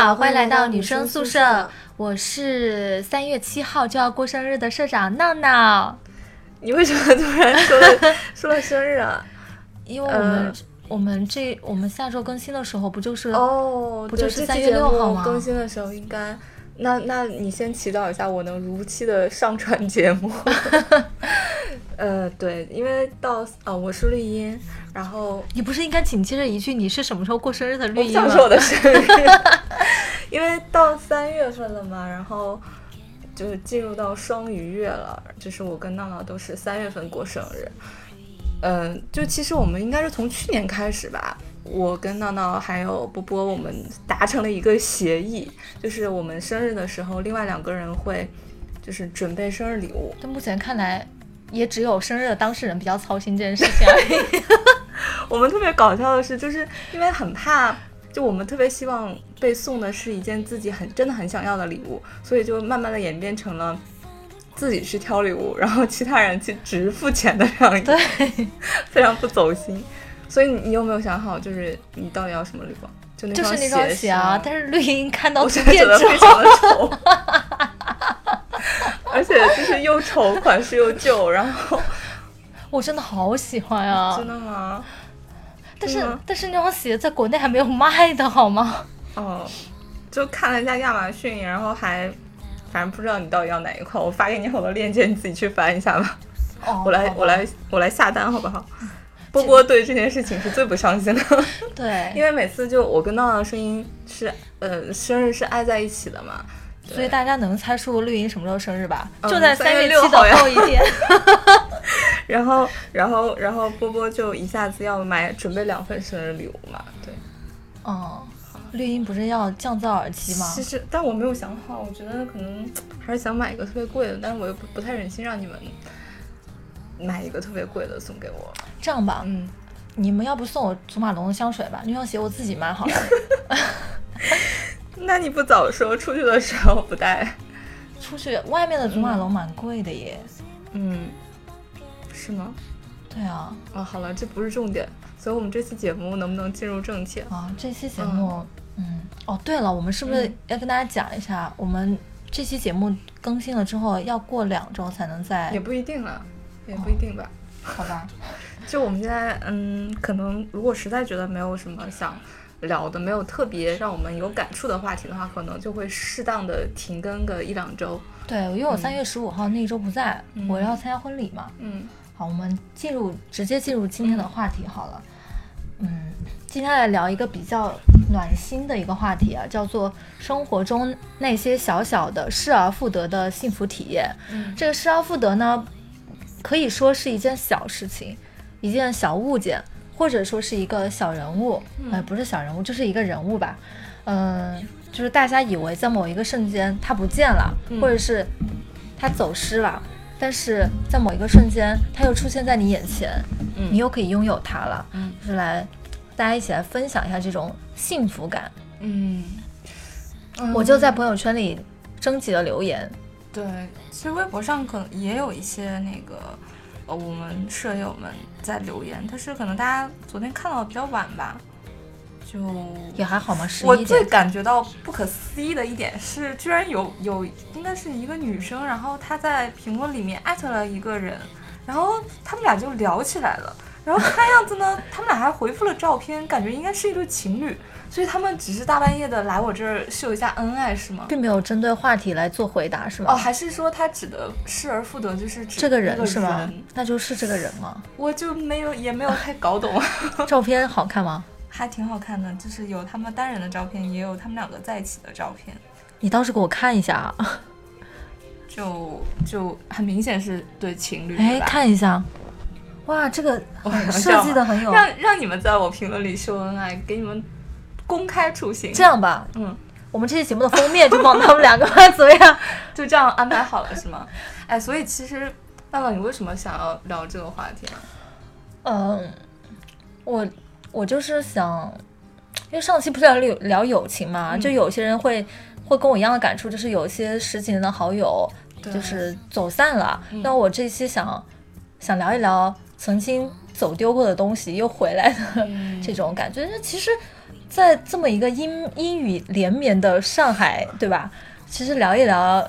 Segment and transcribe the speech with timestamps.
[0.00, 1.68] 好，欢迎来到女生宿舍。
[1.98, 5.94] 我是三月七号就要过生日的社长闹闹。
[6.62, 7.86] 你为什么突然说了
[8.34, 9.22] 说了生日啊？
[9.84, 10.52] 因为我们
[10.88, 15.22] 我们这我们下周更新的时候不就是哦，不就是三月六号吗？
[15.22, 16.34] 更新的时候应该。
[16.80, 20.30] 那那你先祈祷一下，我能如期的上传节目。
[21.96, 24.58] 呃，对，因为到呃我是绿茵，
[24.94, 28.24] 然后你不是应该紧接着一句你是什么时候过生日的绿茵吗？
[28.26, 29.06] 我说我的生日，
[30.32, 32.58] 因为到三月份了嘛，然后
[33.34, 37.70] 就是进入到双鱼月了，就是我跟闹闹都是三月份过生日。
[38.62, 41.36] 嗯，就其实我们应该是从去年开始吧。
[41.62, 43.74] 我跟闹闹还有波波，我们
[44.06, 45.50] 达成了一个协议，
[45.82, 48.28] 就是我们生日的时候，另外两个人会
[48.82, 50.14] 就是准备生日礼物。
[50.20, 51.06] 但目前看来，
[51.52, 54.42] 也只有生日的当事人比较操心这件事情而已。
[55.28, 57.76] 我们特别搞笑的是，就是因为很怕，
[58.12, 63.78] 就我们特别希望被送的是一件自己很真的很想要的礼物，所以就慢慢的演变成了
[64.56, 68.48] 自己去挑礼物，然后其他人去只付钱的这样一个，对，
[68.90, 69.82] 非常不走心。
[70.30, 72.90] 所以你有没有想好，就是你到底要什么绿光？
[73.16, 73.34] 就那
[73.68, 74.40] 双鞋啊！
[74.42, 76.90] 但是绿茵看到图片之后，
[79.12, 81.78] 而且就是又丑，款式又旧，然后
[82.70, 84.16] 我真的好喜欢啊！
[84.16, 84.82] 真的吗？
[85.78, 88.86] 但是但是那双鞋在国内还没有卖的好吗？
[89.16, 89.46] 哦，
[90.10, 92.10] 就看了一下亚马逊，然后还
[92.72, 96.18] 反正不知道你到底要哪一款，我发给你好多链接，你自己去翻一下吧。
[96.64, 98.64] 哦，我来我来我来下单好不好？
[99.32, 101.22] 波波对这件事情是最不伤心的，
[101.74, 106.44] 对， 因为每次就我跟闹闹的声音是，呃，生日是挨在一起的嘛，
[106.84, 109.08] 所以大家能猜出绿茵什么时候生日吧？
[109.22, 110.82] 就在三月六号后一天。
[112.26, 117.12] 然后，然后，然后波波就一下子要买准备两份生日礼物嘛，对。
[117.82, 118.22] 哦，
[118.72, 120.52] 绿茵不是要降噪耳机吗？
[120.54, 122.70] 其实，但我没有想好，我觉得可能
[123.04, 125.56] 还是想买一个特别贵的，但是我又不不太忍心让你们。
[127.02, 129.48] 买一个特别贵的送给我，这样吧，嗯，
[129.94, 131.82] 你们要不送我祖马龙的香水吧？
[131.84, 132.94] 那双鞋我自己买好了。
[134.96, 137.34] 那你不早说，出去的时候不带。
[138.00, 140.18] 出去外面的祖马龙蛮贵的耶。
[140.72, 141.08] 嗯，
[142.12, 142.54] 是吗？
[143.08, 143.54] 对啊。
[143.74, 144.88] 啊，好了，这不是重点。
[145.18, 147.50] 所以我们这期节目能不能进入正题啊？
[147.58, 148.46] 这期节目，
[148.76, 151.98] 嗯，哦，对了，我们是不是要跟大家讲一下，我们
[152.30, 155.50] 这期节目更新了之后要过两周才能在？
[155.52, 156.22] 也不一定了。
[156.66, 157.28] 也不一定吧，
[157.62, 158.06] 好吧，
[158.70, 162.16] 就我们现在，嗯，可能如果实在觉得没有什么想
[162.60, 168.00] 聊的，没有特别让我们有感触的话题的话，可能就会适当的停更个一两周。
[168.28, 171.50] 对，因为我三月十五号那一周不在，我要参加婚礼嘛。
[171.58, 171.82] 嗯，
[172.14, 175.02] 好，我们进入直接进入今天的话题好了。
[175.80, 176.12] 嗯，
[176.46, 177.74] 今天来聊一个比较
[178.12, 184.08] 暖心的一个话题啊，叫做生活中那些小小的失而复得的幸福体验。
[184.30, 185.66] 嗯，这个失而复得呢？
[186.40, 188.16] 可以说是一件小事情，
[188.60, 189.62] 一件小物件，
[189.96, 193.58] 或者说是一个小人物，呃，不是小人物，就是一个人物吧。
[194.04, 194.60] 嗯，
[194.90, 198.26] 就是大家以为在某一个瞬间他不见了，或者是
[198.98, 199.80] 他走失了，
[200.18, 203.22] 但是在某一个瞬间他又出现在你眼前，
[203.70, 204.86] 你又可以拥有他了。
[204.92, 205.66] 嗯，就是来
[206.16, 208.50] 大家一起来分享一下这种幸福感。
[208.80, 209.22] 嗯，
[210.54, 211.60] 我就在朋友圈里
[212.00, 212.90] 征集了留言。
[213.32, 213.44] 对，
[213.90, 216.18] 其实微博上可能也有一些那个，
[216.90, 218.12] 呃，我们舍友们
[218.42, 221.36] 在留言，但是可能大家昨天看到的比较晚吧，
[222.26, 222.40] 就
[222.96, 223.46] 也还好吗？
[223.62, 227.24] 我最感觉到不可思议的一点是，居然有有
[227.54, 231.16] 应该是一个女生，然后她在评论里面艾特了一个人，
[231.64, 237.56] 然后他们俩就聊起来了，然后看样子呢，他们俩还回复了照片，感觉应该是一对情侣。
[237.90, 241.06] 所以他们只是大半夜的来我这儿秀一下恩爱是吗？
[241.08, 243.12] 并没有针对话题来做回答是吗？
[243.12, 246.48] 哦，还是说他指的失而复得就是指这个人是吗？
[246.72, 247.82] 那就是这个人吗？
[247.96, 249.82] 我就没有也没有太搞懂。
[250.28, 251.24] 照片好看吗？
[251.48, 255.56] 还挺好看的，就是有他们单人的照片，也有他们两个在一起的照片。
[255.98, 257.40] 你倒是给我看一下啊！
[258.46, 261.16] 就就很明显是对情侣。
[261.18, 262.00] 哎，看一下，
[262.86, 263.42] 哇，这个
[263.90, 264.72] 设计的很有。
[264.72, 267.20] 让让你们在我评论里秀恩爱，给你们。
[267.90, 269.56] 公开处刑，这样吧，嗯，
[269.90, 271.66] 我们这期节目的封面就放他们两个，
[271.98, 272.36] 怎么样？
[272.72, 274.06] 就这样安排好了是吗？
[274.46, 275.20] 哎，所以其实，
[275.72, 277.72] 娜娜，你为什么想要聊这个话题呢？
[278.62, 279.12] 嗯，
[280.04, 280.24] 我
[280.70, 281.68] 我就是想，
[282.52, 285.26] 因为上期不是聊聊友情嘛，就有些人会
[285.66, 288.30] 会跟我一样的感触，就是有些十几年的好友
[288.62, 290.00] 就是走散了。
[290.22, 291.20] 那我这期想
[291.80, 295.48] 想聊一聊曾经走丢过的东西又回来的
[295.82, 296.92] 这种感觉，那其实。
[297.50, 301.10] 在这么一个阴阴雨连绵的上海，对吧？
[301.48, 302.48] 其实聊一聊，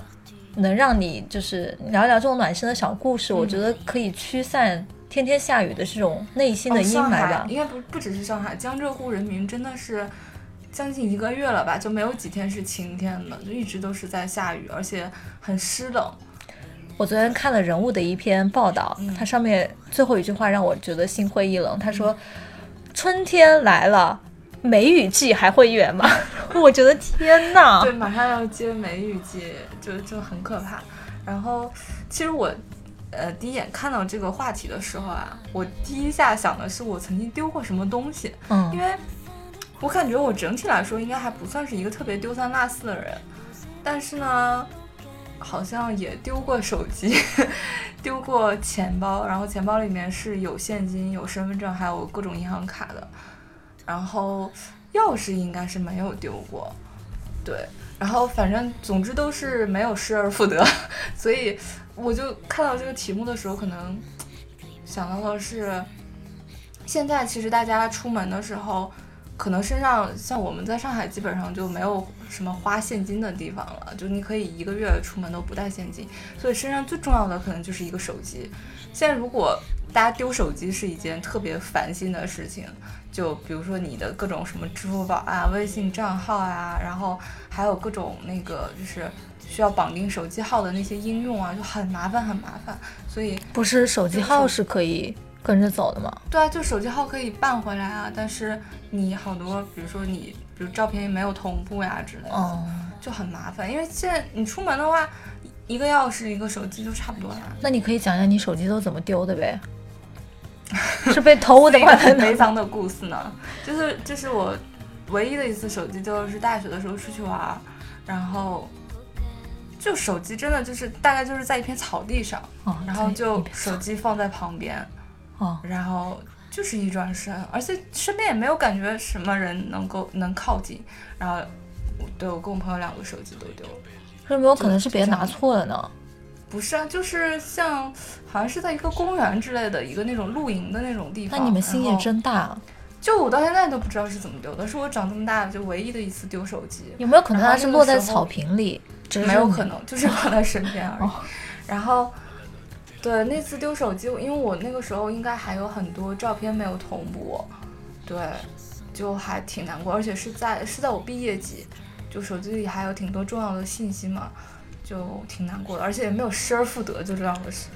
[0.56, 7.46] 能让你就是聊一聊这种暖心的小故事，我觉得可以驱散天天下雨的这种内心的阴霾吧。
[7.50, 10.08] 应该不不只是上海，江浙沪人民真的是
[10.72, 15.10] 将近一个月了吧，就没有几天是晴天的，就一直都是在下雨，而且
[15.40, 16.14] 很湿冷。
[16.98, 21.80] 我昨天看了人物的一篇报道，它上面最后一句话让我觉得心灰意冷。
[21.80, 22.16] 他说
[22.94, 24.20] ：“春天来了，
[24.62, 26.06] 梅雨季还会远吗？”
[26.54, 27.82] 我觉得天呐！
[27.84, 30.82] 对，马上要接梅雨季，就就很可怕。
[31.26, 31.72] 然后，
[32.10, 32.54] 其实我，
[33.12, 38.36] 呃，第一眼看到这个话题的时候啊，我第一下想的是我曾经丢过什么东西。
[38.50, 38.94] 嗯，因为
[39.80, 43.18] 我感觉我整体来说应该还不算是一个特别丢三落四的人，
[43.84, 44.68] 但是呢。
[45.44, 47.18] 好像也丢过手机，
[48.04, 53.08] 丢过钱包，然后钱包里面是有现金、有身份证，还有各种银行卡的。
[53.92, 54.50] 然后
[54.94, 56.74] 钥匙应该是没有丢过，
[57.44, 57.68] 对。
[58.00, 60.66] 然后反正总之都是没有失而复得，
[61.14, 61.60] 所以
[61.94, 64.00] 我就看到这个题目的时候，可能
[64.86, 65.84] 想到的是，
[66.86, 68.90] 现在其实大家出门的时候。
[69.38, 76.08] 可能身上像我们在上海基本上就没有什么花现金的地方了，就你可以一个月出门都不带现金，
[76.38, 78.52] 所以身上最重要的可能就是一个手机。
[78.94, 79.60] 现在如果
[79.92, 82.68] 大家丢手机是一件特别烦心的事情，
[83.12, 87.20] 就比如说你的各种什么支付宝啊、微信账号啊，然后
[87.50, 89.10] 还有各种那个就是
[89.40, 92.78] 需要绑定手机号的那些应用啊，就很麻烦很麻烦。
[93.08, 95.16] 所以不是手机号是可以。
[95.44, 96.16] 跟着走的吗？
[96.30, 98.62] 对啊，就手机号可以办回来啊，但是
[98.92, 102.64] 你好多，比如说你，比如照片没有同步呀之类的，
[103.02, 103.68] 就很麻烦。
[103.68, 105.10] 因为现在你出门的话，
[105.66, 107.42] 一个钥匙一个手机就差不多了。
[107.60, 109.60] 那你可以讲讲你手机都怎么丢的呗？
[111.14, 111.96] 是被偷的吗？
[111.96, 113.32] 很悲伤的故事呢，
[113.66, 114.56] 就是这是我
[115.10, 117.60] 唯一的一次手机就，是大学的时候出去玩，
[118.06, 118.70] 然后
[119.80, 122.42] 就手机真的就是大概就是在一片草地上，
[122.86, 124.86] 然后就手机放在旁边。
[125.64, 126.22] 然后
[126.52, 130.80] 就是一转身，而且身边也没有感觉什么人能够能靠近。
[131.18, 131.42] 然后，
[132.16, 133.74] 对我跟我朋友两个手机都丢了。
[134.30, 135.92] 有没有可能是别人拿错了呢？
[136.52, 137.92] 不是啊，就是像
[138.32, 141.40] 好像是在一个公园之类的一个那种露营的那种地方。
[141.40, 142.56] 那你们心也真大。
[143.00, 146.84] 就我到现在都不知道是怎么丢的，是我长这么大就唯一的一次丢手机。
[146.98, 148.80] 有没有可能它是落在草坪里？
[149.26, 151.10] 没有可能，就是放在身边而已。
[151.66, 152.12] 然后。
[153.04, 157.44] 对，那次丢手机，因为我那个时候应该还有很多照片没有同步，
[158.06, 158.16] 对，
[158.94, 161.66] 就还挺难过，而且是在是在我毕业季，
[162.12, 164.30] 就手机里还有挺多重要的信息嘛，
[164.92, 167.70] 就挺难过的，而且也没有失而复得，就这样的事。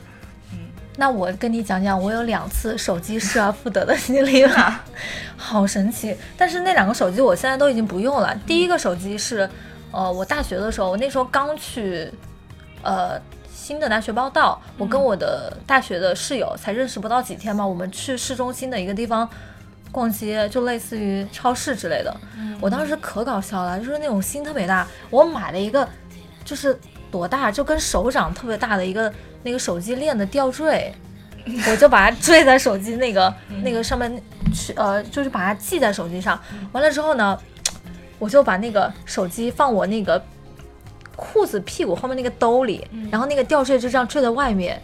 [0.52, 0.68] 嗯，
[0.98, 4.84] 那我跟你讲讲，我有两次手机失而复得的经历吧，
[5.38, 6.14] 好神奇。
[6.38, 8.38] 但是那两个手机我现在都已经不用了。
[8.46, 9.50] 第一个手机是，
[9.92, 12.12] 呃，我大学的时候，我那时候刚去，
[12.84, 13.18] 呃。
[13.56, 19.28] 新的大学报道，我跟我的大学的室友才认识不到几天嘛，我们去市中心的一个地方
[19.92, 22.16] 逛街，就类似于超市之类的。
[22.62, 25.88] 我当时可搞笑了，就是那种心特别大，我买了一个，
[26.44, 26.80] 就是
[27.12, 29.12] 多大，就跟手掌特别大的一个
[29.44, 30.94] 那个手机链的吊坠，
[31.70, 33.34] 我就把它坠在手机那个
[33.64, 34.22] 那个上面
[34.54, 36.40] 去，呃，就是把它系在手机上。
[36.72, 37.38] 完了之后呢，
[38.20, 40.22] 我就把那个手机放我那个。
[41.18, 44.82] 裤子屁股后面那个兜里，然后那个吊坠就这样坠在外面。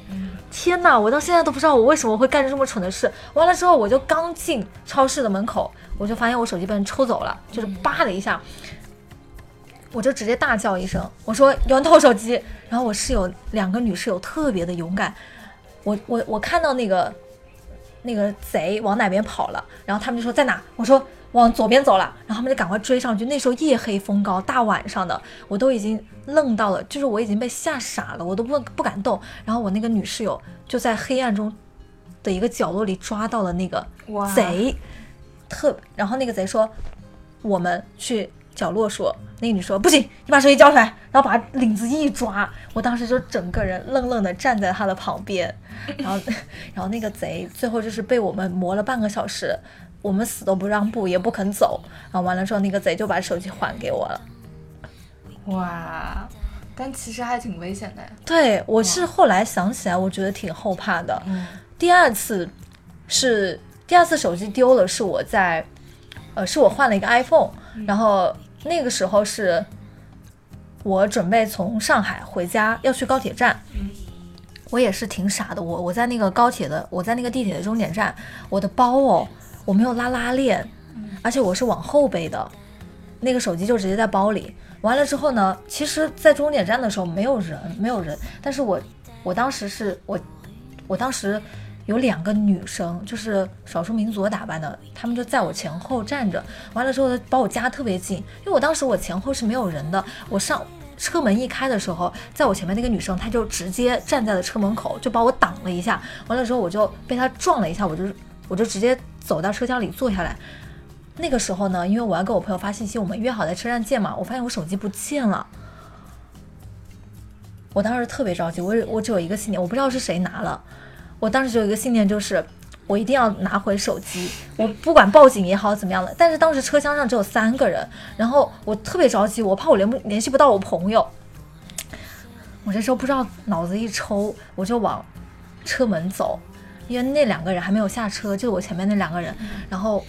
[0.49, 3.11] 天哪，我到现在都不知道我为什么会干这么蠢的事。
[3.33, 8.41] 完了之后，我就刚进超市的门口，我就发现我手机被人抽走了，就是叭的一下，
[9.91, 12.41] 我就直接大叫一声，我说有人偷手机。
[12.69, 15.13] 然后我室友两个女室友特别的勇敢，
[15.83, 17.13] 我我我看到那个
[18.03, 21.05] 那个贼往哪边跑了，然后他们就说在哪，我说。
[21.33, 23.23] 往左边走了，然后他们就赶快追上去。
[23.23, 29.17] 那时候夜黑风高，大晚上的，我都已经愣到了，就是我已经被吓傻了，我都不不敢动。
[29.45, 31.49] 然后我那个女室友就在黑暗中
[32.21, 33.81] 的一个角落里抓到了那个
[34.35, 34.75] 贼，
[35.47, 35.73] 特。
[35.95, 36.69] 然后那个贼说
[37.41, 45.53] ：“我们去角落说。”那个女说：“不行，你把手机交出来。”然后把领子一抓，我当时就整个人愣愣的站在他的旁边。
[45.97, 46.19] 然后，
[46.73, 49.57] 然后那个贼最后就是被我们磨了半个小时。
[50.03, 54.21] 我们死都不让步，也不肯走，然后完了之后，那个贼就把手机还给我了。
[55.45, 56.27] 哇，
[56.75, 58.01] 但其实还挺危险的。
[58.25, 61.21] 对，我是后来想起来，我觉得挺后怕的。
[61.77, 62.49] 第二次
[63.07, 65.63] 是第二次手机丢了，是我在，
[66.33, 67.51] 呃，是我换了一个 iPhone，
[67.85, 69.63] 然后那个时候是
[70.83, 73.59] 我准备从上海回家，要去高铁站。
[74.69, 78.15] 我也是挺傻的，我我在那个高铁的，我在那个地铁的终点站，
[78.49, 79.27] 我的包哦。
[79.65, 80.67] 我没有拉拉链，
[81.21, 82.51] 而且我是往后背的，
[83.19, 84.55] 那个手机就直接在包里。
[84.81, 88.79] 完了之后呢，其实，在终点站的时候没有人，没有人，但是我
[89.23, 90.19] 我当时是我
[90.87, 91.41] 我当时。
[91.85, 96.43] 有两个女生，就是少数民族打扮的，她们就在我前后站着。
[96.73, 100.03] 完了之后，把我夹特别近，因为我当时我前后是没有人的。
[100.29, 100.63] 我上
[100.97, 106.01] 车门一开的时候，在我前面那个女生，她就直接站在了车门口，就把我挡了一下。
[106.27, 108.03] 完了之后，我就被她撞了一下，我就
[108.47, 110.37] 我就直接走到车厢里坐下来。
[111.17, 115.45] 那个时候呢，因为我要给我朋友发信息，我们约好在车站见嘛，我发现我手机不见了。
[117.73, 120.63] 我当时特别着急，我我只有一个信念，我不知道是谁拿了。
[121.21, 122.43] 我当时就有一个信念，就是
[122.87, 126.13] 我一定要拿回手机，我不管报警也好怎么样的。
[126.17, 127.87] 但是当时车厢上只有三个人，
[128.17, 131.07] 然后我特别着急，我怕我联不联系不到我朋友。
[132.63, 135.05] 我这时候不知道脑子一抽，我就往
[135.63, 136.39] 车门走，
[136.87, 139.35] 因为那两个人还没有下车，就我前面那两个人。
[139.69, 140.03] 然后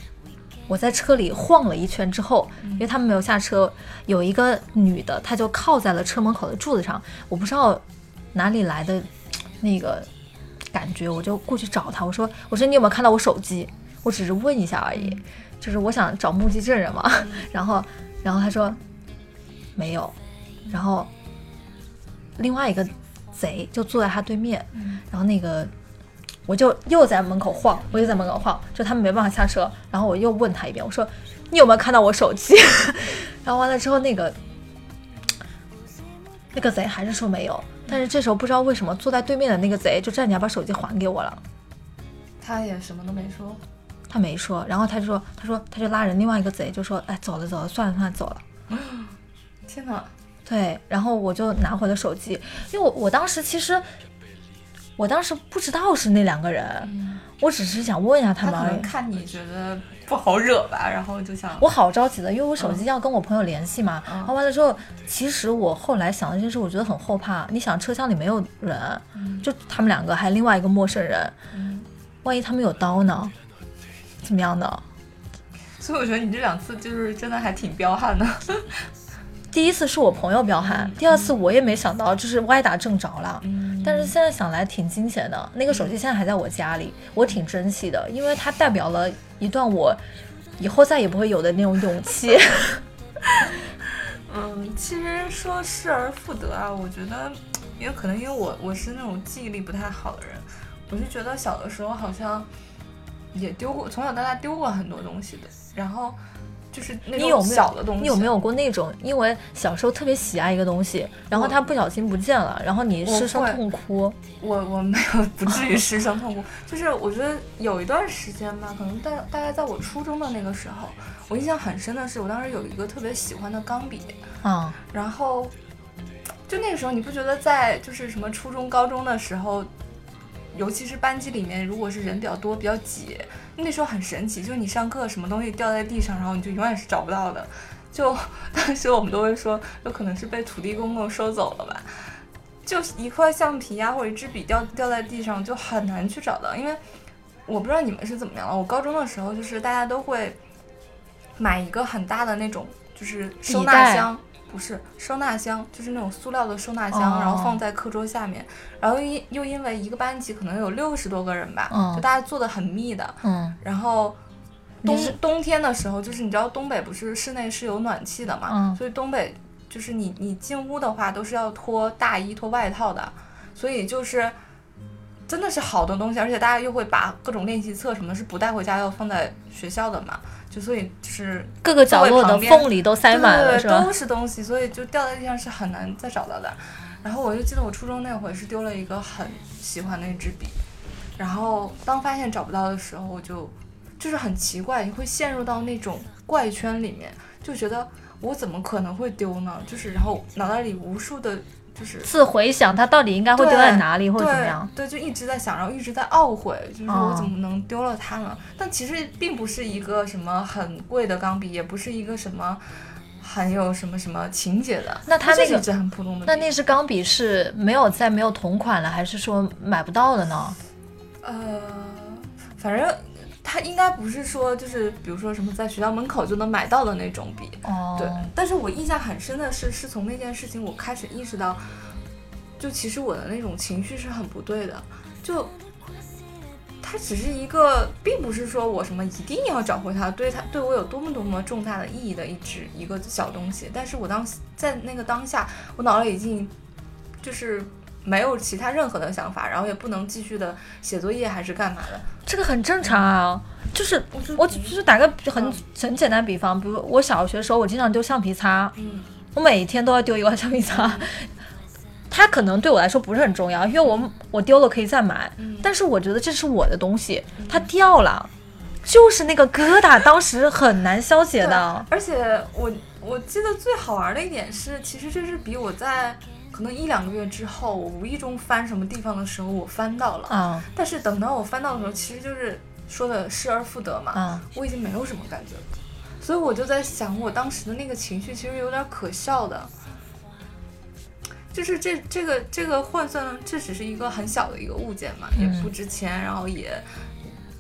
[0.66, 3.70] 我在车里晃了一圈之后，因为他们没有下车，
[4.06, 7.00] 有一个女的，她就靠在了车门口的柱子上。
[7.28, 7.78] 我不知道
[8.32, 9.02] 哪里来的
[9.60, 10.02] 那个。
[10.72, 13.68] 感觉我就过去找他，我说我说你有没有看到我手机？
[14.02, 15.16] 我只是问一下而已，
[15.60, 17.08] 就是我想找目击证人嘛。
[17.52, 17.84] 然后
[18.24, 18.74] 然后他说
[19.76, 20.12] 没有，
[20.72, 21.06] 然后
[22.38, 22.84] 另外一个
[23.32, 24.64] 贼就坐在他对面，
[25.10, 25.64] 然后那个
[26.46, 29.70] 我就又在门口晃，我又在门口晃，就他们没办法下车。
[29.90, 31.06] 然后我又问他一遍，我说
[31.50, 32.56] 你有没有看到我手机？
[33.44, 34.32] 然后完了之后那个
[36.54, 37.62] 那个贼还是说没有。
[37.92, 41.42] 但是这时候不知道为什么坐在对面的那个贼就站起来把手机还给我了，
[42.40, 43.54] 他也什么都没说，
[44.08, 48.42] 他没说，然后他就说，他说他就拉人另外一个贼就说，哎，走了走了，算了算了，走了。
[49.68, 50.02] 天哪！
[50.48, 52.32] 对，然后我就拿回了手机，
[52.72, 53.78] 因为我我当时其实。
[54.94, 58.80] 我当时不知道是那两个人，我只是想问一下他们。
[58.82, 59.80] 看你觉得
[60.12, 61.56] 不好惹吧，然后就想。
[61.58, 64.02] 我好着急的，因为我手机要跟我朋友联系嘛。
[64.06, 64.76] 然后完了之后，
[65.06, 67.46] 其实我后来想了一件事，我觉得很后怕。
[67.50, 68.78] 你想，车厢里没有人，
[69.42, 71.32] 就他们两个，还有另外一个陌生人，
[72.24, 73.32] 万一他们有刀呢？
[74.22, 74.82] 怎么样的？
[75.80, 78.26] 所以我觉得你这两次就是真的还挺彪悍的。
[79.52, 83.38] 第一次是我朋友彪悍，第二次我也没想到，就是歪打正着了。
[83.84, 85.50] 但是现在想来挺惊险的。
[85.54, 89.94] 那个手机现在还在我家里，我挺珍惜的，因为它代表了一段我
[90.58, 92.38] 以后再也不会有的那种勇气。
[94.34, 97.30] 嗯，其实说失而复得啊，我觉得，
[97.78, 100.36] 因为可能因为我我是那种记忆力不太好的人，
[100.90, 102.42] 我就觉得小的时候好像
[103.34, 105.42] 也丢过，从小到大丢过很多东西的，
[105.74, 106.14] 然后。
[106.72, 108.90] 就是那种小的东西，你有没有过那种？
[109.02, 114.12] 因为小时候特别喜爱一个东西，然后它不小心不见了，然后你失声痛哭。
[114.40, 116.42] 我我没有，不至于失声痛哭。
[116.66, 120.88] 就是我觉得有一段时间吧，可能大大概在我初中的那个时候，
[121.28, 124.00] 我印象很深的是，我当时有一个特别喜欢的钢笔，
[124.42, 125.46] 嗯，然后
[126.48, 129.62] 就那个时候，你不觉得在就是什么初中、高中的时候？
[130.56, 133.18] 尤其是班级里面，如果是人比较多、比较挤，
[133.56, 137.46] 那时候很神奇，就是你上课什么东西掉在地上，然后你就永远是找不到的。
[137.92, 138.16] 就
[138.52, 141.82] 当时我们都会说，有可能是被土地公公收走了吧？
[142.64, 146.54] 就一块橡皮呀，或者一支笔掉掉在地上，就很难去找到。
[146.54, 146.74] 因为
[147.44, 150.34] 我不知道你们是怎么样了，我高中的时候就是大家都会
[151.38, 154.18] 买一个很大的那种，就是收纳箱。
[154.52, 158.46] 不是收纳箱，就是那种塑料的收纳箱，然后放在课桌下面。
[158.78, 163.14] 然后因又因为一个班级可能有六十多个人吧，就大家坐的很密的。
[163.22, 163.52] 嗯。
[163.62, 164.14] 然后
[164.84, 169.34] 冬冬天的时候，就是你知道东北不是室内是有暖气的嘛，所以东北
[169.70, 173.12] 就是你你进屋的话都是要脱大衣脱外套的，
[173.54, 174.30] 所以就是
[175.26, 180.20] 真的是好多东西，而且大家又会把各种练习册什么是不带回家，要放在学校的嘛。
[180.52, 183.82] 就所以就是各个角落的缝里都塞满了，是吧？
[183.82, 186.52] 都是东西，所以就掉在地上是很难再找到的。
[187.02, 189.26] 然后我就记得我初中那会是丢了一个很
[189.58, 190.46] 喜欢的一支笔，
[191.16, 193.50] 然后当发现找不到的时候，我就
[193.98, 197.10] 就是很奇怪，你会陷入到那种怪圈里面，
[197.42, 197.88] 就觉得
[198.20, 199.60] 我怎么可能会丢呢？
[199.66, 201.38] 就是然后脑袋里无数的。
[201.78, 204.68] 就是次回想，它到底应该会丢在哪里，或者怎么样？
[204.76, 208.36] 对，就一直在想，然后一直在懊悔，就是我怎么能丢了它呢？
[208.56, 212.56] 但其实并不是一个什么很贵的钢笔，也不是一个什么
[213.22, 215.00] 很有什么什么情节的。
[215.06, 216.26] 那它那个是很普通的。
[216.26, 220.54] 那那支钢笔是没有再没有同款了，还是说买不到的呢？
[221.22, 221.32] 呃，
[222.56, 222.94] 反正。
[223.42, 227.48] 它应该不是说就是，比如说什么在学校门口就能买到的那种笔，
[227.98, 228.08] 对。
[228.34, 231.56] 但是我印象很深的是，是从那件事情我开始意识到，
[232.58, 234.82] 就其实我的那种情绪是很不对的，
[235.22, 235.48] 就。
[236.84, 243.70] 它只是一个，并不是说我什么一定要找回它，对它对我有多么多么重大的意义的一只一个小东西。
[243.72, 246.46] 但是我当在那个当下，我脑袋已经
[247.22, 247.64] 就是
[248.04, 252.00] 没有其他任何的想法，然后也不能继续的写作业还是干嘛的。
[252.24, 253.40] 这个很正常啊，
[253.74, 254.02] 就是
[254.36, 259.00] 我就是打个很很简单比方，比如我小学的时候，我经常丢橡皮擦，嗯
[259.34, 260.98] 我每天都要丢一块橡皮擦。
[262.10, 268.28] 它可能对我来说不是很重要，因为我我丢了可以再买，嗯但是我觉得这是我的东西，它掉了，
[268.84, 271.86] 就是那个疙瘩，当时很难消解的。
[271.88, 276.14] 而且我我记得最好玩的一点是，其实这是比我在
[276.52, 280.28] 可能一两个月之后，我无意中翻什么地方的时候，我翻到了。
[280.28, 285.62] 啊但是等到我翻到的时候，其实就是说的失而复得嘛，嗯，我已经没有什么感觉了。
[286.20, 289.68] 所以我就在想，我当时的那个情绪其实有点可笑的，
[291.52, 296.80] 就是这这个这个换算，这只是一个很小的一个物件嘛，也不值钱，然后也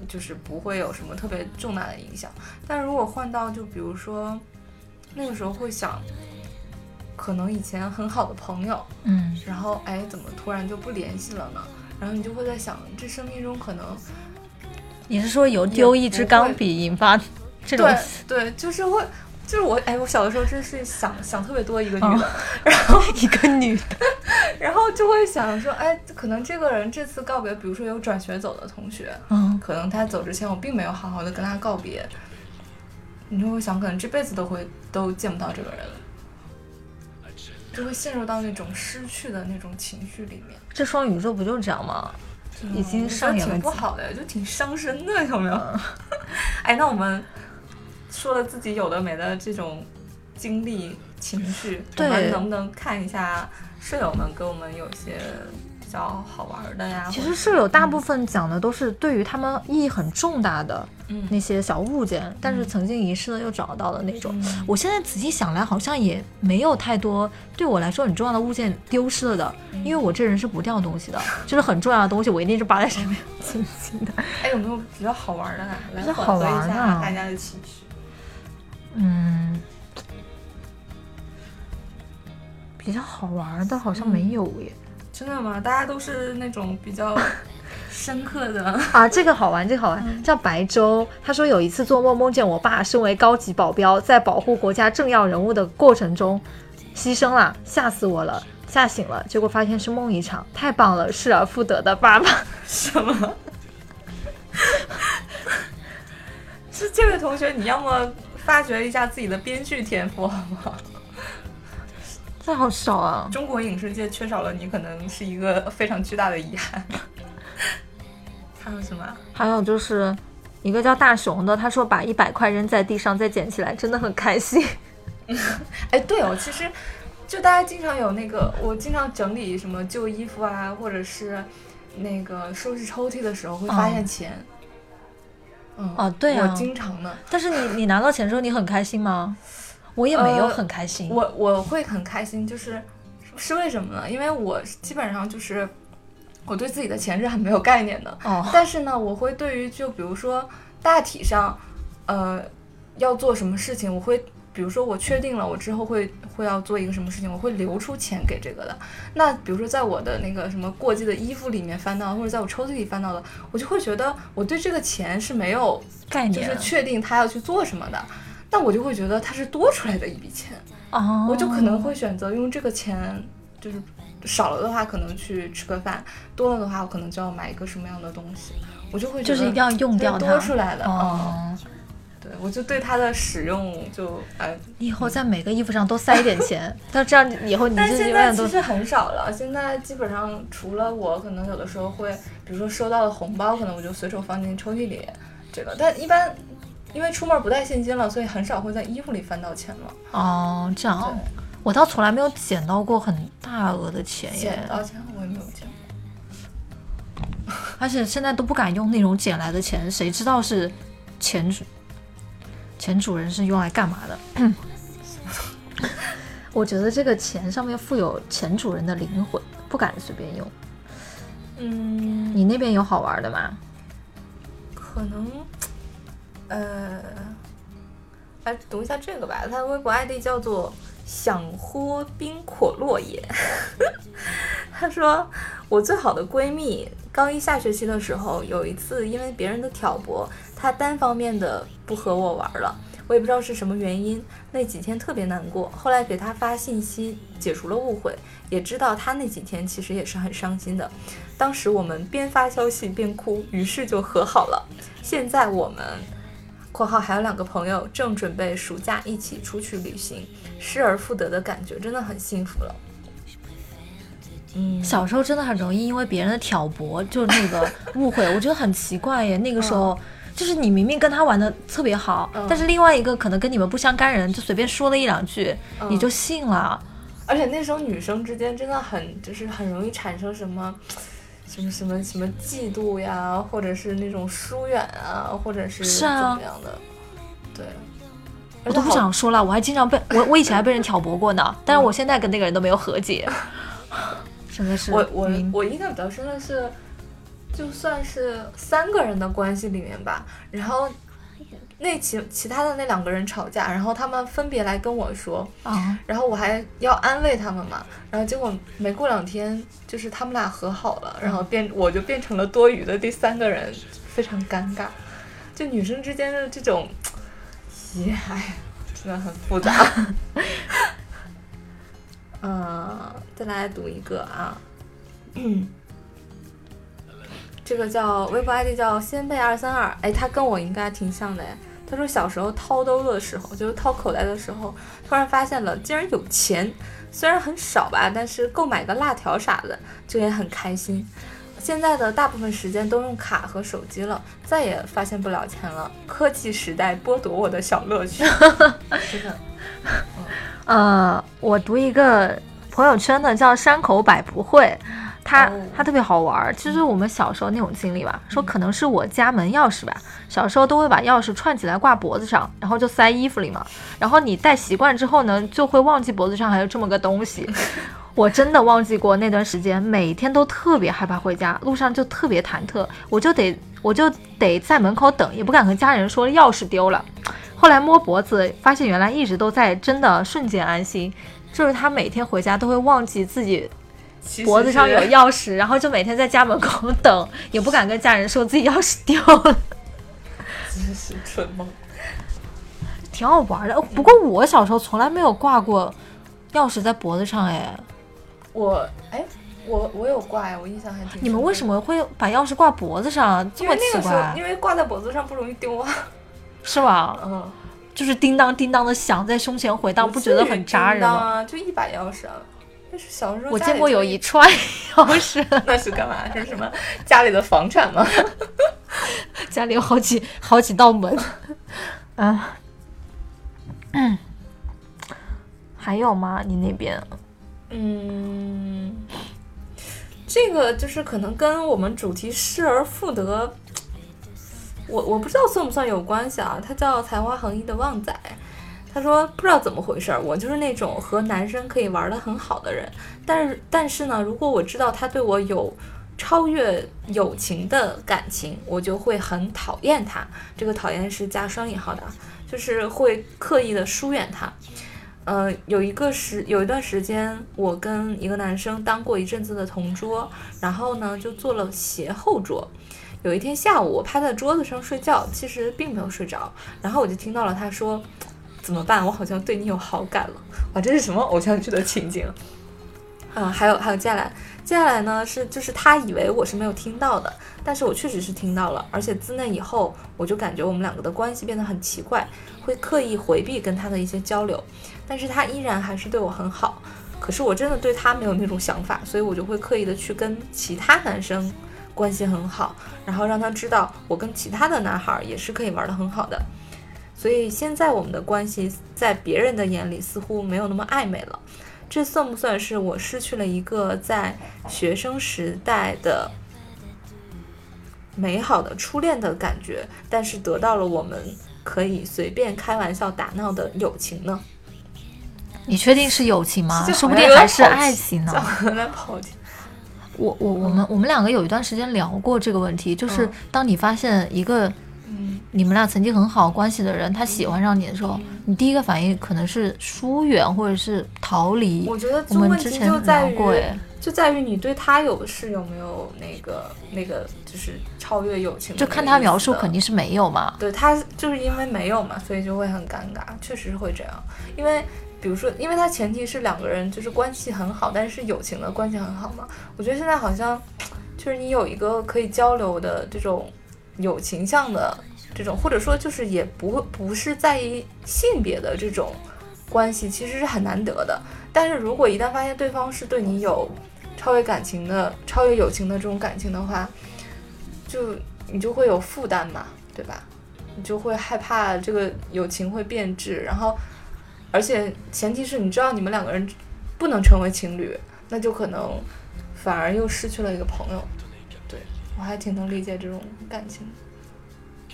[0.06, 2.30] 就是不会有什么特别重大的影响。
[2.68, 4.38] 但如果换到就比如说
[5.14, 6.00] 那个时候会想，
[7.22, 11.60] 可能以前很好的朋友，嗯，然后哎怎么突然就不联系了呢？
[12.00, 13.96] 然后你就会在想，这生命中可能
[15.06, 17.16] 你是说由丢一支钢笔引发
[17.64, 17.86] 这种
[18.26, 19.00] 对对，就是会，
[19.46, 22.72] 就是我哎，我小的时候真是想想特别多一个女哦的，
[23.22, 23.84] 一个女的？
[24.58, 32.04] 然后就会想说，哎，可能这个人这次告别，比如说有转学走的同学，嗯，可能他走之前我并没有好好的跟他告别，
[33.28, 35.94] 你就会想，可能这辈子都会都见不到这个人了。
[37.72, 42.12] 就会陷入到那种失去的那种情绪里面，这双鱼座不就这样吗？
[42.74, 45.54] 已经上演了挺不好的，就挺伤身的，有没有？
[46.62, 47.24] 哎，那我们
[48.10, 49.84] 说了自己有的没的这种
[50.36, 53.48] 经历、情绪，我对们能不能看一下
[53.80, 57.06] 舍友们给我们有些比较好玩的呀？
[57.10, 64.32] 其实舍友大部分讲的都是对于他们意义很重大的嗯那些小物件，但是曾经遗失了又找到的那种。
[64.40, 74.12] 嗯我现在仔细想来，好像也没有太多对我来说很重要的物件丢失了的，嗯因为我这人是不掉东西的，就是很重要的东西我一定是扒在身边紧紧的。
[74.42, 75.76] 哎，有没有比较好玩的啊？
[75.94, 77.84] 来比较缓和一好玩的下大家的情绪。
[78.94, 79.60] 嗯，
[82.78, 84.72] 比较好玩的好像没有耶。
[85.22, 85.60] 真的吗？
[85.60, 87.16] 大家都是那种比较
[87.92, 88.64] 深刻的。
[88.90, 91.06] 啊，这个好玩，这个好玩，叫白粥。
[91.24, 96.40] 他说有一次做梦梦见我爸身为高级保镖，在保护国家政要人物的过程中
[96.96, 102.28] 牺牲了，吓死我了，吓醒了，结果发现是梦一场，太棒了，失而复得的爸爸。
[102.66, 103.34] 什么？
[106.72, 110.74] 是这位同学，你要么发掘一下自己的编剧天赋好不好？
[112.44, 113.28] 这好少啊！
[113.30, 116.84] 中国影视界缺少了你，可能是一个非常巨大的遗憾。
[118.60, 119.16] 还有什么？
[119.32, 120.14] 还有就是
[120.62, 124.64] 一个叫大熊的，他说把一百块扔在地上再捡起来，真的很开心。
[125.90, 126.68] 哎，对哦，其实
[127.28, 131.42] 就大家经常有那个，我经常整理什么旧衣服啊，或者是
[131.96, 134.44] 那个收拾抽屉的时候会发现钱。
[135.76, 137.16] 嗯，哦对啊我经常的。
[137.30, 139.36] 但是你你拿到钱之后，你很开心吗？
[139.94, 141.10] 我也没有呃很开心。
[141.10, 142.80] 我我会很开心，就是
[143.36, 144.10] 是为什么呢？
[144.10, 145.68] 因为我基本上就是
[146.44, 150.48] 我对自己的钱是很没有概念的，哦，但是呢，我会对于就比如说
[150.82, 151.56] 大体上，
[152.06, 152.42] 呃，
[152.98, 154.18] 要做什么事情，我会
[154.52, 158.78] 比如说我确定了我之后会会要做一个什么事情，我会留出钱给这个的。
[159.14, 168.04] 那比如说在我的那个什么过季的衣服里面翻到，或者在我抽屉里翻到的，我就会觉得我对这个钱是没有概念就是确定他要去做什么的。
[168.52, 170.52] 那我就会觉得它是多出来的一笔钱，
[170.90, 173.24] 哦，我就可能会选择用这个钱，
[173.58, 173.82] 就是
[174.26, 176.04] 少了的话可能去吃个饭，
[176.36, 178.52] 多了的话我可能就要买一个什么样的东西，
[178.92, 181.58] 我就会觉得就是一定要用掉它多出来的，嗯，哦，
[182.20, 192.12] 对我就对它的使用就哎，你以后在每个衣服上都塞一点钱， 那这样以后你就但现永远都在其实很少了，现在基本上除了我可能有的时候会，
[192.44, 195.08] 比如说收到的红包，可能我就随手放进抽屉里，
[195.50, 196.34] 这个，但一般。
[196.94, 199.92] 因为出门不带现金了，所以很少会在衣服里翻到钱了。
[200.12, 201.14] 哦，这样对，
[201.62, 205.72] 我倒从来没有捡到过很大额的钱耶捡，到钱我也没有捡过。
[207.78, 210.70] 而且现在都不敢用那种捡来的钱，谁知道是
[211.18, 211.64] 钱主
[212.78, 214.18] 钱主人是用来干嘛的？
[216.52, 220.46] 我觉得这个钱上面富有钱主人的灵魂，不敢随便用。
[221.58, 223.56] 嗯，你那边有好玩的吗？
[224.74, 225.26] 可能，
[226.52, 227.02] 呃，
[228.44, 229.42] 来读一下这个吧。
[229.50, 230.70] 他的微博 ID 叫做
[231.06, 233.22] “想喝冰可乐也
[234.70, 235.26] ”。他说
[235.70, 245.70] ：“我最好的闺蜜高一下学期的时候，有一次因为别人的挑拨，她单方面的不和我玩了，我也不知道是什么原因，那几天特别难过。
[245.70, 248.14] 后来给她发信息解除了误会，
[248.50, 250.90] 也知道她那几天其实也是很伤心的。
[251.38, 254.68] 当时我们边发消息边哭，于是就和好了。
[255.02, 255.82] 现在我们
[256.72, 260.26] （括号还有两个朋友）正准备暑假一起出去旅行，
[260.58, 262.74] 失而复得的感觉真的很幸福了。
[264.54, 269.36] 嗯，小时候真的很容易因为别人的挑拨就那个误会，我觉得很奇怪耶。
[269.38, 269.98] 那个时候
[270.34, 276.82] 就是你明明跟他玩的特别好，嗯但是另外一个可能跟你们不相干人就随便说了一两句，嗯你就信了。
[277.24, 280.74] 而且那时候女生之间真的很，就是很容易产生什么。
[281.54, 286.78] 什么什么什么嫉妒呀，或者是那种疏远啊，或者是怎么样的，
[287.54, 287.66] 对，
[288.64, 293.28] 我都不想说了，我还经常被我我以前还被人挑拨过呢，但是我现在跟那个人都没有和解，
[294.50, 296.70] 真的是我我我印象比较深的是，
[297.52, 300.88] 就算是三个人的关系里面吧，然后
[301.82, 313.74] 那其其他的那两个人吵架，然后他们分别来跟我说，啊，然后我还要安慰他们嘛，然后结果没过两天，就是他们俩和好了，然后变我就变成了多余的第三个人，
[314.14, 314.86] 非常尴尬。
[315.56, 316.88] 就女生之间的这种，
[317.96, 318.54] 咦，哎，
[318.94, 319.74] 真的很复杂。
[322.42, 324.56] 嗯，再来读一个啊，
[325.34, 325.66] 嗯
[327.64, 331.56] 这个叫微博 ID 叫仙贝二三二，哎，他跟我应该挺像的哎。
[331.92, 334.74] 他说小时候掏兜的时候，就是掏口袋的时候，
[335.06, 336.72] 突然发现了竟然有钱，
[337.10, 339.78] 虽然很少吧，但是购买个辣条啥的
[340.08, 341.06] 就也很开心。
[341.58, 345.90] 现在的大部分时间都用卡和手机了，再也发现不了钱了。
[346.06, 348.24] 科技时代剥夺我的小乐趣，
[349.12, 349.38] 真的。
[350.64, 354.74] 呃，我读一个朋友圈的叫山口百不会，
[355.32, 359.96] 他哦他特别好玩儿，就是我们小时候那种经历吧，说可能是我家门钥匙吧，
[360.28, 363.66] 小时候都会把钥匙串起来挂脖子上，然后就塞衣服里嘛，
[363.98, 367.48] 然后你戴习惯之后呢，就会忘记脖子上还有这么个东西。
[368.14, 377.02] 我真的忘记过那段时间，每天都特别害怕回家，路上就特别忐忑，我就得我就得在门口等，也不敢和家人说钥匙丢了。
[377.56, 381.10] 后来摸脖子，发现原来一直都在，真的瞬间安心。
[381.54, 383.70] 就是他每天回家都会忘记自己其实
[384.44, 389.42] 脖子上有钥匙，然后就每天在家门口等，也不敢跟家人说自己钥匙丢了，
[390.72, 391.66] 真是蠢梦。
[393.12, 393.80] 挺好玩的。
[393.94, 395.92] 不过我小时候从来没有挂过
[396.52, 397.76] 钥匙在脖子上，哎，
[398.52, 399.22] 我哎，
[399.66, 401.22] 我我有挂呀，我印象还挺。
[401.22, 401.66] 你们为什？
[401.66, 403.48] 么会把钥匙挂脖子上？
[403.54, 405.88] 这么因为那个时奇怪候，，因为挂在脖子上不容易丢啊。
[406.62, 407.18] 是吧？
[407.24, 407.50] 嗯，
[407.94, 411.08] 就是叮当叮当的响在胸前回荡，不觉得很扎人吗？
[411.08, 411.44] 啊？
[411.44, 412.32] 就一把钥匙啊。
[412.94, 414.46] 那是小时候我见过有一串
[414.94, 416.30] 钥匙，那是干嘛？
[416.34, 416.70] 是什么？
[417.06, 418.06] 家里的房产吗？
[419.48, 421.18] 家里有好几好几道门。
[422.16, 422.58] 啊，
[423.92, 424.18] 嗯，
[425.78, 426.42] 还有吗？
[426.46, 427.02] 你那边？
[427.70, 428.94] 嗯，
[430.26, 433.56] 这个就是可能跟我们主题失而复得，
[434.86, 436.60] 我我不知道算不算有关系啊。
[436.62, 438.14] 它叫才华横溢的旺仔，
[438.92, 442.86] 他说不知道怎么回事儿，我就是那种和男生可以玩的很好的人，
[443.24, 445.74] 但是但是呢，如果我知道他对我有
[446.18, 450.26] 超越友情的感情，我就会很讨厌他。
[450.56, 452.02] 这个讨厌是加双引号的，
[452.50, 454.52] 就是会刻意的疏远他。
[455.24, 462.68] 呃，有一个时有一段时间，我跟一个男生当过一阵子的同桌，然后呢就做了斜后桌。
[463.22, 468.02] 有一天下午，我趴在桌子上睡觉，其实并没有睡着，然后我就听到了他说
[468.62, 469.04] ：“怎么办？
[469.04, 470.34] 我好像对你有好感了。”
[470.74, 472.26] 哇，这是什么偶像剧的情景？
[473.34, 474.30] 啊、还有还有，接下来
[474.62, 477.32] 接下来呢是就是他以为我是没有听到的，
[477.64, 482.28] 但是我确实是听到了，而且自那以后，我就感觉我们两个的关系变得很奇怪，
[482.64, 484.62] 会刻意回避跟他的一些交流。
[485.08, 486.82] 但是他依然还是对我很好。
[487.18, 491.50] 可是我真的对他没有那种想法，所以我就会刻意的去跟其他男生
[491.94, 492.74] 关系很好，
[493.06, 496.38] 然后让他知道我跟其他的男孩儿也是可以玩得很好的。
[497.22, 501.38] 所以现在我们的关系在别人的眼里似乎没有那么暧昧了。
[501.88, 504.36] 这算不算是我失去了一个在
[504.68, 506.28] 学生时代的
[508.16, 511.16] 美好的初恋的感觉，但是得到了我们
[511.62, 514.40] 可以随便开玩笑打闹的友情呢？
[515.66, 516.82] 你确定是友情吗？
[516.84, 518.34] 这说不定还是爱情呢。
[520.16, 524.74] 我我我们我们两个有一段时间聊过这个问题，就是嗯当你发现一个嗯
[525.50, 531.86] 你们俩曾经很好关系的人，他喜欢上你的时候，你第一个反应可能是疏远或者是逃离。
[531.88, 533.36] 我觉得我们这问题之前聊就在于
[534.00, 540.54] 就在于你对他有是有没有那个那个就是超越友情就看他描述肯定是没有嘛。
[540.58, 544.12] 对他就是因为没有嘛，所以就会很尴尬，确实是会这样。
[544.56, 544.84] 因为
[545.20, 549.46] 比如说，因为他前提是两个人就是关系很好，但是是友情的关系很好嘛。
[549.76, 550.60] 我觉得现在好像
[551.16, 553.48] 就是你有一个可以交流的这种
[553.96, 554.96] 友情向的
[555.34, 559.14] 这种，或者说就是也不会不是在意性别的这种
[559.68, 561.20] 关系，其实是很难得的。
[561.52, 563.70] 但是如果一旦发现对方是对你有
[564.16, 566.88] 超越感情的、超越友情的这种感情的话，
[567.86, 568.16] 就
[568.50, 570.22] 你就会有负担嘛，对吧？
[570.74, 573.76] 你就会害怕这个友情会变质，然后，
[574.50, 576.48] 而且前提是你知道你们两个人
[576.96, 577.94] 不能成为情侣，
[578.30, 578.98] 那就可能
[579.54, 581.02] 反而又失去了一个朋友。
[582.16, 583.86] 对我还挺能理解这种感情。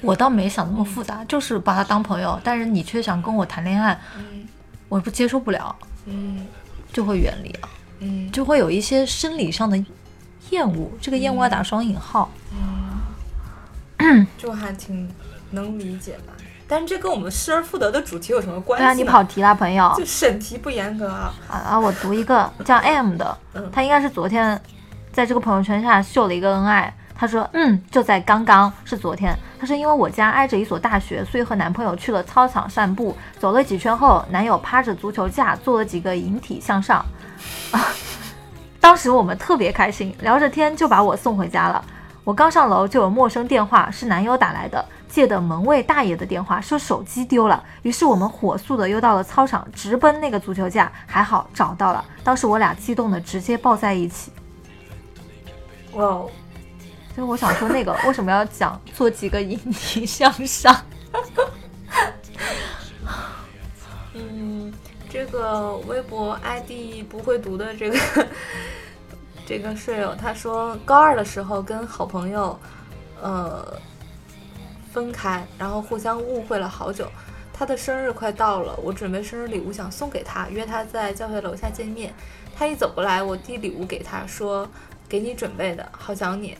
[0.00, 4.46] 我倒没想那么复杂，就是把他当朋友，但是你却想跟我谈恋爱，嗯
[4.88, 5.74] 我不接受不了，
[6.06, 6.46] 嗯
[6.92, 7.68] 就会远离了，
[8.00, 9.76] 嗯就会有一些生理上的
[10.50, 10.90] 厌恶。
[11.00, 12.30] 这个厌恶要打双引号。
[14.00, 15.10] 嗯就还挺
[15.50, 16.32] 能理解吧。
[16.68, 19.92] 但是这跟我们失而复得的主题有什么关系对啊，你跑题啦，朋友。
[19.96, 21.34] 就审题不严格啊。
[21.48, 21.80] 啊啊！
[21.80, 24.60] 我读一个叫 M 的嗯，他应该是昨天
[25.12, 26.94] 在这个朋友圈下秀了一个恩爱。
[27.20, 29.36] 他说，嗯，就在刚刚，是昨天。
[29.58, 33.14] 他说，因为我家挨着一所大学，所以和男朋友去了操场散步。
[33.40, 37.04] 走了几圈后，男友趴着足球架做了几个引体向上。
[38.80, 41.84] 当时我们特别开心，聊着天就把我送回家了。
[42.22, 47.60] 我刚上楼就有陌生电话，是男友打来的，借的门卫大爷的电话，说手机丢了。
[47.82, 52.04] 于是我们火速的又到了操场，直奔那个足球架，还好找到了。
[52.22, 54.30] 当时我俩激动的直接抱在一起。
[55.94, 56.30] 哇哦，
[57.18, 60.72] 就是我想说那个为什么要讲做几个引体向上？
[64.14, 64.72] 嗯，
[65.10, 67.98] 这个微博 ID 不会读的这个
[69.44, 72.56] 这个舍友，他说高二的时候跟好朋友
[73.20, 73.76] 呃
[74.92, 77.10] 分开，然后互相误会了好久。
[77.52, 82.14] 他的生日快到了，我准备生日礼物想送给他，约他在教学楼下见面。
[82.56, 84.70] 他一走过来，我递礼物给他，说
[85.08, 86.56] 给你准备的，好想你。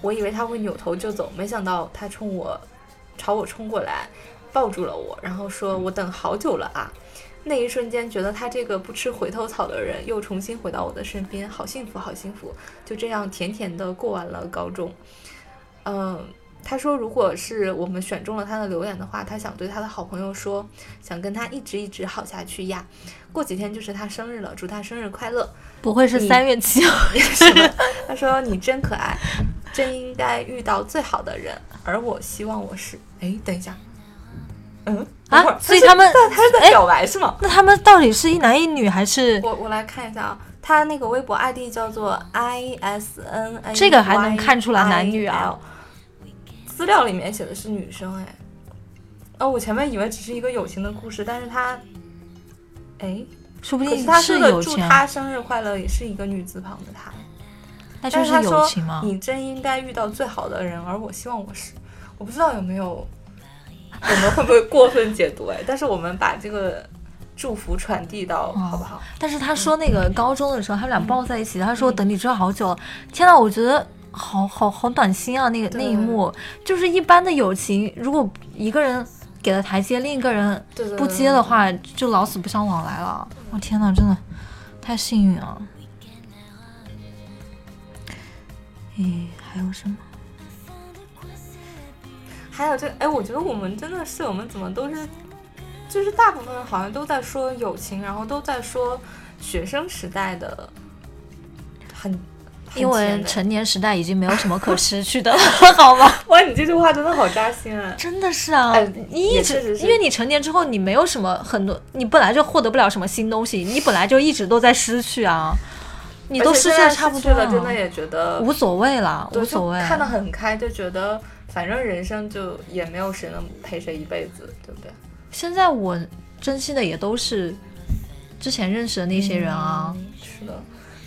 [0.00, 2.60] 我以为他会扭头就走，没想到他冲我
[3.16, 4.08] 朝我冲过来，
[4.52, 6.92] 抱住了我，然后说：“我等好久了啊！”
[7.48, 12.52] 那一瞬间，觉得他这个不吃回头草的人又重新回到我的身边，好幸福，好幸福！
[12.84, 14.92] 就这样甜甜的过完了高中。
[15.84, 16.24] 嗯，
[16.68, 20.68] 他说，如果是我们选中了他的留言的话，他想对他的好朋友说，
[21.00, 22.84] 想跟他一直一直好下去呀。
[23.32, 25.48] 过几天就是他生日了，祝他生日快乐！
[25.80, 27.06] 不会是三月七号？
[28.08, 29.16] 他说你真可爱，
[29.72, 32.98] 真应该遇到最好的人，而我希望我是……
[33.20, 33.72] 哎，等一下，
[34.86, 35.56] 嗯啊？
[35.60, 37.36] 所以他们他是在哎表白是吗？
[37.40, 39.40] 那他们到底是一男一女还是？
[39.44, 45.56] 我我来看一下啊，他那个微博 ID 叫做 I S N A，这个还能看出来男女啊？
[46.76, 48.34] 资料里面写的是女生哎，
[49.38, 51.78] 哦，我前面以为只是一个友情的故事，但是他，
[52.98, 53.24] 哎，
[53.62, 57.10] 说不定可是他说的祝他生日快乐也是一个女字旁的他。
[58.02, 59.00] 那就是但他说友情吗？
[59.02, 61.72] 你真应该遇到最好的人，而我希望我是。
[62.18, 63.06] 我不知道有没有，
[64.02, 65.64] 我们会不会过分解读哎？
[65.66, 66.86] 但是我们把这个
[67.34, 69.00] 祝福传递到，哦好不好？
[69.18, 72.78] 但是他说那个高中的时候，他们俩抱在一起，他嗯说等你知道好久了。
[73.12, 73.86] 天呐，我觉得
[74.18, 75.50] 好好好暖心啊！
[75.50, 76.32] 那个那一幕，
[76.64, 79.06] 就是一般的友情，如果一个人
[79.42, 80.64] 给了台阶，另一个人
[80.96, 83.28] 不接的话，就老死不相往来了。
[83.50, 84.16] 我、天呐，真的
[84.80, 85.62] 太幸运了。
[88.96, 89.94] 诶，还有什么？
[92.50, 95.06] 还有这，哎，我觉得我们真的是，我们怎么都是，
[95.90, 98.98] 就是大部分好像都在说友情，然后都在说
[99.38, 100.70] 学生时代的，
[101.92, 102.18] 很
[102.74, 105.38] 因为成年时代已经没有什么可失去的了，
[105.76, 106.12] 好吗？
[106.26, 107.94] 哇，你这句话真的好扎心啊！
[107.96, 115.54] 真的是啊，哎你一直因为你成年之后，你没有什么很多，你本来就获得不了什么新东西，你本来就一直都在失去啊，
[116.28, 119.80] 你都失去而且现在的差不多了，真的也觉得无所谓了，无所谓。
[119.80, 124.90] 看得很开，就觉得反正人生就也没有谁能陪谁一辈子，对不对？
[125.30, 125.98] 现在我
[126.40, 127.54] 珍惜的也都是
[128.38, 129.94] 之前认识的那些人啊，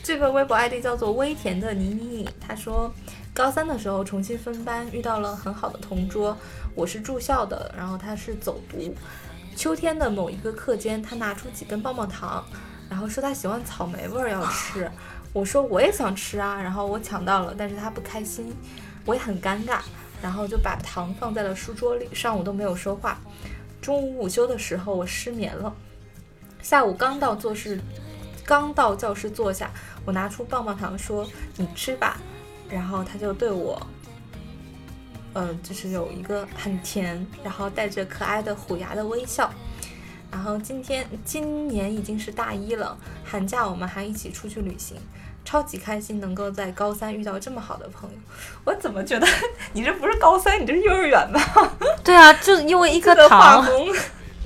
[0.09, 2.91] 这个微博 ID 叫做微甜的妮妮，她说
[3.31, 6.35] 高三的时候重新分班，遇到了很好的同桌，
[6.73, 8.91] 我是住校的，然后他是走读。
[9.55, 12.43] 秋天的某一个课间，他拿出几根棒棒糖，
[12.89, 14.89] 然后说他喜欢草莓味儿要吃。
[15.31, 18.51] 我说我也想吃啊，然后我抢到了，但是他不开心，
[19.05, 19.77] 我也很尴尬，
[20.23, 23.19] 然后就把糖放在了书桌里，上午都没有说话。
[23.79, 25.71] 中午午休的时候，我失眠了。
[26.63, 27.79] 下午刚到做事，
[28.43, 29.69] 刚到教室坐下，
[30.09, 31.23] 我拿出棒棒糖说
[31.55, 32.17] ：“你吃吧。”
[32.67, 33.79] 然后他就对我，
[35.33, 39.53] 呃，就是有一个很甜，然后带着可爱的虎牙的微笑。
[40.31, 44.97] 然后今天今年已经是大一了，寒假我们还一起出去旅行，
[45.45, 48.17] 超级开心能够在高三遇到这么好的朋友。
[48.63, 49.27] 我怎么觉得
[49.73, 51.71] 你这不是高三，你这是幼儿园吧？
[52.03, 53.89] 对啊，就因为一颗糖，工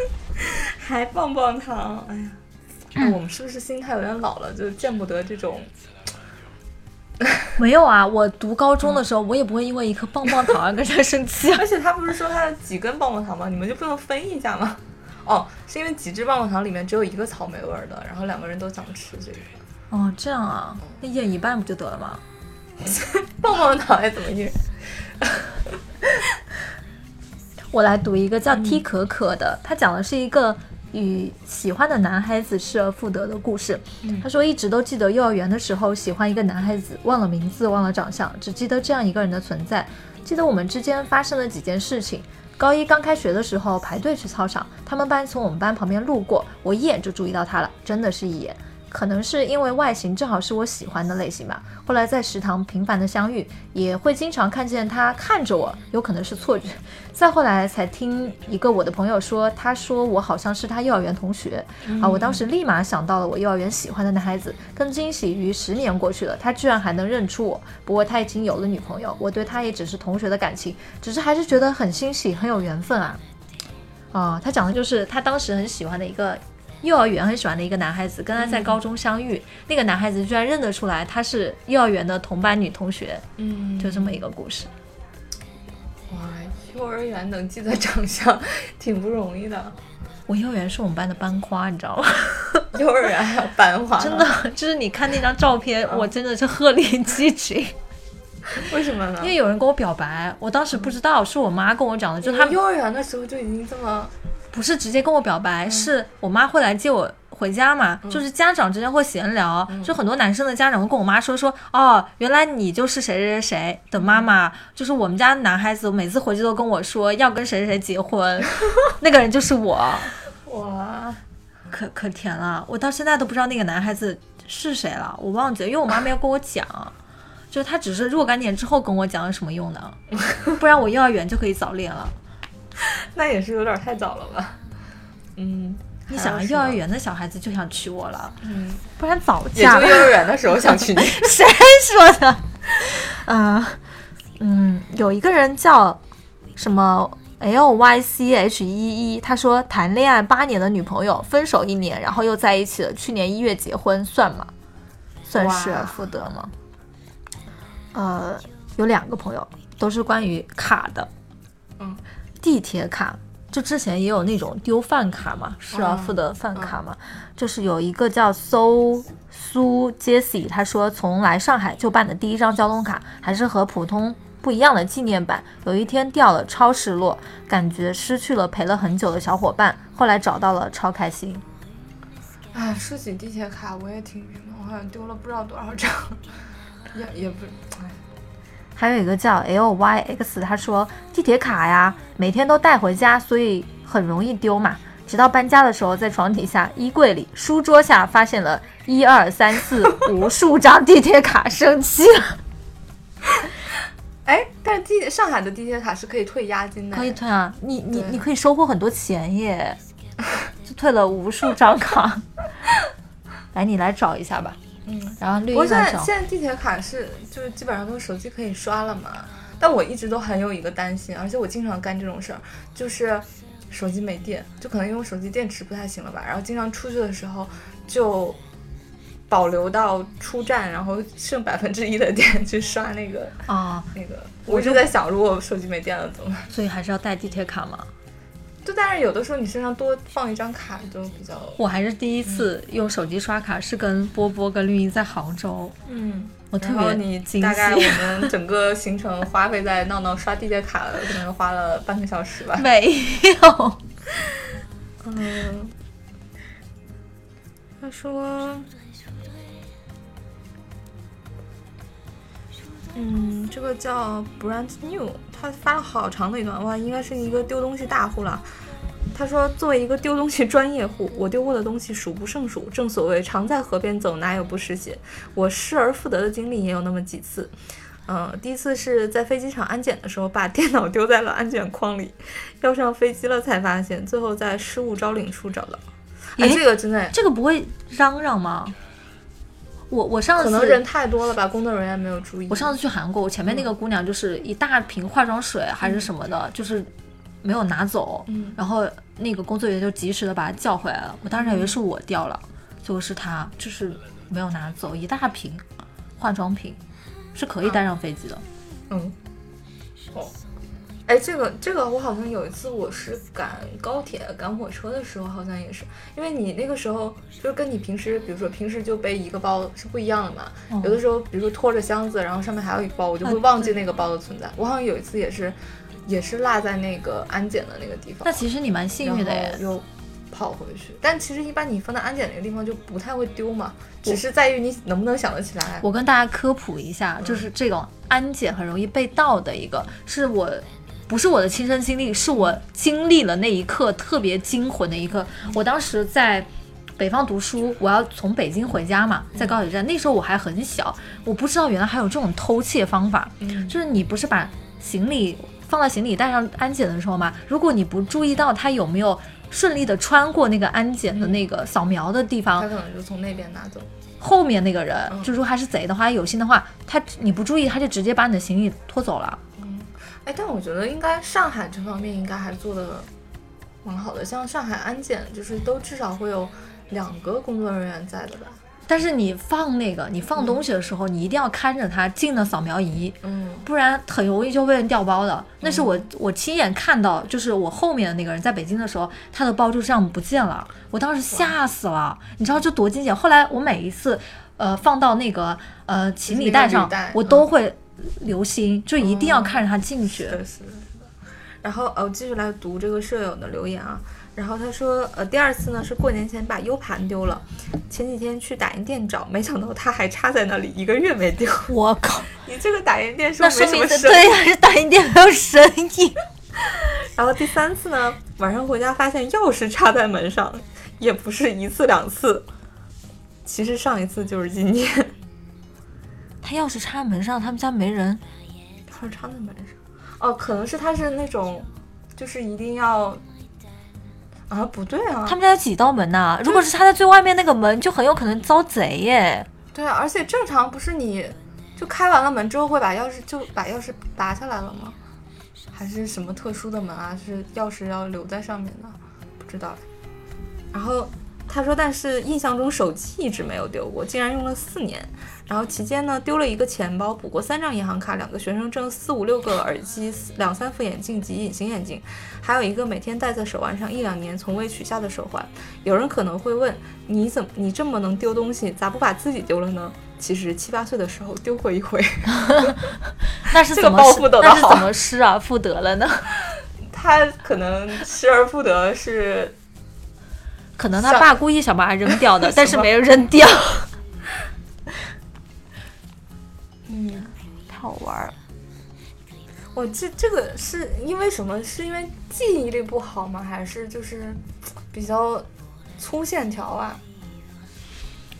[0.77, 2.31] 还棒棒糖，哎呀，
[2.95, 5.59] 哎我们是不是心态有点老了，就见不得这种？
[7.57, 8.05] 没有啊。
[8.05, 11.57] 我读高中的时候，我也不会因为一颗棒棒糖而跟人生气啊。
[11.59, 13.49] 而且他不是说他有几根棒棒糖吗？
[13.49, 14.75] 你们就不能分一下吗？
[15.25, 19.37] 哦，是因为几支棒棒糖里面只有一个草莓味儿的，然后两个人都想吃这个
[19.89, 22.19] 哦，这样啊，那一人一半不就得了吗？
[23.41, 24.51] 棒棒糖，还怎么一人？
[27.71, 30.55] 我来读一个叫 T 可可的，他讲的是一个
[30.93, 33.77] 与喜欢的男孩子失而复得的故事。
[34.21, 39.85] 他说一直都记得幼儿园的时候喜欢一个男孩子，忘了名字，忘了长相，只记得这样一个人的存在。
[40.23, 42.21] 记得我们之间发生了几件事情。
[42.55, 48.55] 高一刚开学的时候排队去操场，他们班从我们班旁边路过，我一眼就注意到他了，真的是一眼。
[48.93, 51.61] 可能是因为外形正好是我喜欢的类型吧。
[51.85, 56.69] 后来在食堂频繁的相遇，也会经常看见他看着我，有可能是错觉。
[57.11, 61.63] 再后来才听一个我的朋友说，他说我好像是他幼儿园同学、
[62.01, 64.53] 啊，我当时立马想到了我幼儿园喜欢的男孩子。
[64.75, 67.59] 更惊喜于十年过去了，他居然还能认出我。
[67.83, 73.19] 不过他已经有了女朋友，我对他也只是同学的感情，只是还是觉得很欣喜，很有缘分啊。
[74.11, 76.37] 啊，他讲的就是他当时很喜欢的一个
[76.83, 84.65] 幼儿园很喜欢的一个男孩子，跟他在高中相遇，那个男孩子居然认得出来他是幼儿园的同班女同学，嗯就这么一个故事。
[86.11, 86.19] 哇，
[86.75, 88.39] 幼儿园能记得长相，
[88.77, 89.71] 挺不容易的。
[90.25, 92.05] 我幼儿园是我们班的班花，你知道吗？
[92.79, 97.65] 幼儿园还有班花，真的，就是你看那张照片，我真的是鹤立鸡群。
[98.73, 99.19] 为什么呢？
[99.21, 104.09] 因为有人跟我表白，我当时不知道，是我妈跟我讲的，就他们幼儿园的时候就已经这么，
[104.53, 118.41] 不是直接跟我表白，是我妈会来接我回家嘛，就是家长之间会闲聊，就很多男生的家长会跟我妈说说，哦，原来你就是谁谁谁的妈妈，就是我们家男孩子每次回去都跟我说要跟谁谁谁结婚，
[119.01, 119.75] 那个人就是我，
[120.51, 121.13] 哇，
[121.71, 126.65] 可可甜了，我到现在都不知道那个男孩子是谁了，我忘记了，因为我妈没有跟我讲。
[127.49, 129.93] 就他只是若干年之后跟我讲有什么用呢？
[130.59, 132.09] 不然我幼儿园就可以早恋了。
[133.15, 134.51] 那也是有点太早了吧？
[135.35, 135.75] 嗯，
[136.07, 139.81] 你想幼儿园的小孩子就想娶我了，嗯，不然早嫁了。
[139.81, 141.01] 就幼儿园的时候想娶你。
[141.27, 141.45] 谁
[141.81, 142.35] 说的？
[143.33, 143.67] 啊、
[144.39, 145.99] 嗯，有一个人叫
[146.55, 147.09] 什么
[147.39, 154.45] L Y C H 一一，他说谈恋爱八年的女朋友分手一年，然后又在一起了，去年一月结婚，算吗？
[155.23, 156.49] 算失而复得吗？
[157.93, 158.39] 呃，
[158.77, 159.47] 有两个朋友
[159.79, 161.07] 都是关于卡的，
[161.79, 161.95] 嗯，
[162.43, 163.17] 地铁卡。
[163.49, 166.97] 就之前也有那种丢饭卡嘛，失而复得饭卡嘛，
[167.35, 177.15] 就是有一个叫搜苏 Jessie，他说从来上海就办的第一张交通卡，还是和普通不一样的纪念版，有一天掉了，超失落，
[177.47, 181.39] 感觉失去了陪了很久的小伙伴，后来找到了，超开心。
[182.53, 185.91] 哎，说起地铁卡，我也挺晕的，我好像丢了不知道多少张，
[186.97, 187.45] 也也不，
[187.79, 187.91] 哎，
[188.75, 194.75] 还有一个叫 L Y X，他说地铁卡呀，每天都带回家，所以很容易丢嘛。
[195.05, 202.37] 直到搬家的时候，在床底下、衣柜里、书桌下发现了一二三四无数张地铁卡，生气了。
[204.25, 209.77] 哎，但是地铁上海的地铁卡是可以退押金的，可以退啊，你你你可以收获很多钱耶，
[210.65, 212.19] 就退了无数张卡。
[213.53, 214.55] 来，你来找一下吧。
[214.85, 215.17] 嗯。
[215.19, 215.77] 然后绿我现。
[215.77, 219.25] 在现在地铁卡是就是基本上都是手机可以刷了嘛，
[219.59, 222.41] 但我一直都很有一个担心，而且我经常干这种事儿，
[222.73, 223.19] 就是
[223.69, 227.47] 手机没电，就可能因为手机电池不太行了吧，然后经常出去的时候
[227.87, 228.33] 就
[229.27, 234.23] 保留到出站，然后剩百分之一的电去刷那个啊、那个。
[234.45, 236.37] 我就在想，如果手机没电了怎么办？
[236.49, 237.83] 所以还是要带地铁卡嘛。
[238.65, 246.29] 就但是有的时候你身上多放一张卡就比较，我还是第一次用手机刷卡，是跟波波跟绿茵在杭州，嗯。
[246.49, 247.79] 我特别你惊大概我。
[247.79, 252.55] 们整个行程花费在闹闹刷地铁卡了，可能花了半个小时吧。
[252.61, 252.93] 没
[253.41, 253.77] 有，
[255.05, 255.67] 嗯，
[257.81, 258.55] 他说，
[262.95, 268.41] 嗯，这个叫 brand new，他发了好长的一段，哇，应该是一个丢东西大户了。
[269.15, 272.67] 他说，作为一个丢东西专业户，我丢过的东西数不胜数。
[272.71, 274.97] 正所谓常在河边走，哪有不湿鞋？
[275.35, 277.49] 我失而复得的经历也有那么几次。
[278.07, 282.11] 嗯，第一次是在飞机场安检的时候，把 电脑丢在了安检框里，
[282.61, 285.79] 要上飞机了才发现，最后在失物招领处找到。
[286.37, 288.65] 哎，这个真的，这个不会嚷嚷吗？
[289.93, 292.47] 我我上次可能人太多了吧，工作人员没有注意。
[292.49, 296.83] 我上次去韩国，我前面那个姑娘就是一大瓶化妆水还是什么的，就是
[297.43, 298.25] 没有拿走，
[298.55, 298.89] 然后
[299.19, 301.15] 那个工作人员就及时的把她叫回来了。
[301.23, 302.39] 我当时以为是我掉了，
[302.81, 303.95] 结果是她，就是
[304.29, 305.55] 没有拿走一大瓶
[306.17, 306.73] 化妆品，
[307.35, 308.37] 是可以带上飞机的。
[308.89, 309.11] 嗯，
[310.15, 310.25] 哦。
[311.05, 315.83] 哎，这个这个，我好像有一次我是赶高铁、赶火车的时候，好像也是，
[316.15, 320.51] 因为你那个时候就是跟你平时，比如说平时就背一个包是不一样的嘛。
[320.81, 324.49] 有的时候，比如说拖着箱子，然后上面还有一包，我就会忘记那个包的存在。
[324.55, 325.51] 我好像有一次也是，
[326.07, 328.21] 也是落在那个安检的那个地方。
[328.23, 329.57] 那其实你蛮幸运的耶。
[329.59, 329.83] 又
[330.31, 335.81] 跑回去，但其实一般你放在安检那个地方就不太会丢嘛，只是在于你能不能想得起来。
[335.83, 340.49] 我跟大家科普一下，就是这种安检很容易被盗的一个，是我。
[341.13, 345.23] 不是我的亲身经历，是我经历了那一刻特别惊魂的一刻。
[345.53, 346.43] 我当时在
[346.97, 350.91] 北方读书，我要从北京回家嘛，在高铁站，那时候我还很小，
[351.23, 353.29] 我不知道原来还有这种偷窃方法。
[353.69, 354.49] 就是你不是把
[354.79, 355.37] 行李
[355.69, 357.31] 放到行李带上安检的时候吗？
[357.47, 359.15] 如果你不注意到他有没有
[359.51, 363.79] 顺利的穿过那个安检的那个扫描的地方，他可能就从那边拿走。
[364.17, 369.37] 后面那个人，就如果他是贼的话，有心的话，他你不注意，他就直接把你的行李拖走了。
[370.25, 373.03] 哎，但我觉得应该上海这方面应该还做的
[373.83, 376.47] 蛮好的，像上海安检就是都至少会有
[376.91, 378.47] 两个工作人员在的吧。
[378.85, 385.43] 但是你放那个你放东西的时候，你一定要看着他进了扫描仪，嗯，不然很容易就被人调包的。
[385.61, 392.17] 那是我我亲眼看到，就是我后面的那个人在北京的时候，他的包就这样不见了，我当时吓死了。
[392.37, 393.15] 你知道这多惊险？
[393.15, 394.19] 后来我每一次
[394.57, 397.75] 呃放到那个呃行李袋上，我都会。
[398.21, 400.23] 留心，就一定要看着他进去。
[400.23, 400.59] 是是。
[401.61, 403.99] 然后呃，我继续来读这个舍友的留言啊。
[404.35, 407.39] 然后他说，呃，第二次呢是过年前把 U 盘丢了，
[407.89, 411.47] 前几天去打印店找，没想到它还插在那里，一个月没丢。
[411.69, 414.01] 我靠， 你这个打印店说没什么生意？
[414.01, 416.13] 对呀，是打印店没有生意。
[417.15, 420.51] 然后第三次呢，晚上回家发现钥匙插在门上，
[420.97, 422.43] 也不是一次两次，
[423.45, 424.89] 其实上一次就是今年。
[426.43, 428.19] 他钥匙插门上，他们家没人，
[428.91, 429.65] 钥匙插在门上。
[430.19, 431.63] 哦，可能是他是那种，
[432.15, 433.17] 就是一定要
[434.49, 436.39] 啊，不对啊，他们家有几道门呐？
[436.43, 439.45] 如果是插在最外面那个门，就很有可能遭贼耶。
[439.73, 441.25] 对啊，而且正常不是你
[441.75, 444.93] 就开完了门之后会把钥匙就把钥匙拔下来了吗？
[445.71, 447.17] 还是什么特殊的门啊？
[447.25, 448.87] 是钥匙要留在上面的？
[449.39, 449.75] 不知道。
[450.71, 451.09] 然后
[451.53, 455.07] 他说，但是印象中手机一直没有丢过，竟然用了四年。
[455.47, 462.01] 然后期间呢，丢了一个钱包，补过三张银行卡，两个学生证，四五六个耳机，两三副眼镜及隐形眼镜，
[462.41, 465.47] 还有一个每天戴在手腕上一两年从未取下的手环。
[465.83, 466.75] 有人可能会问，
[467.05, 469.91] 你怎么你这么能丢东西，咋不把自己丢了呢？
[470.17, 472.03] 其实七八岁的时候丢过一回，
[473.53, 476.09] 那是怎么报得那是怎么失而复得了呢？
[476.91, 479.53] 他可能失而复得是，
[480.75, 483.47] 可能他爸故意想把它扔掉的， 但是没有扔掉。
[486.89, 487.23] 嗯，
[487.67, 488.33] 太好玩儿，
[489.73, 491.63] 我这这个是因为什么？
[491.63, 493.41] 是因为记忆力不好吗？
[493.41, 494.35] 还是就是
[494.91, 495.43] 比较
[495.97, 496.99] 粗线条啊？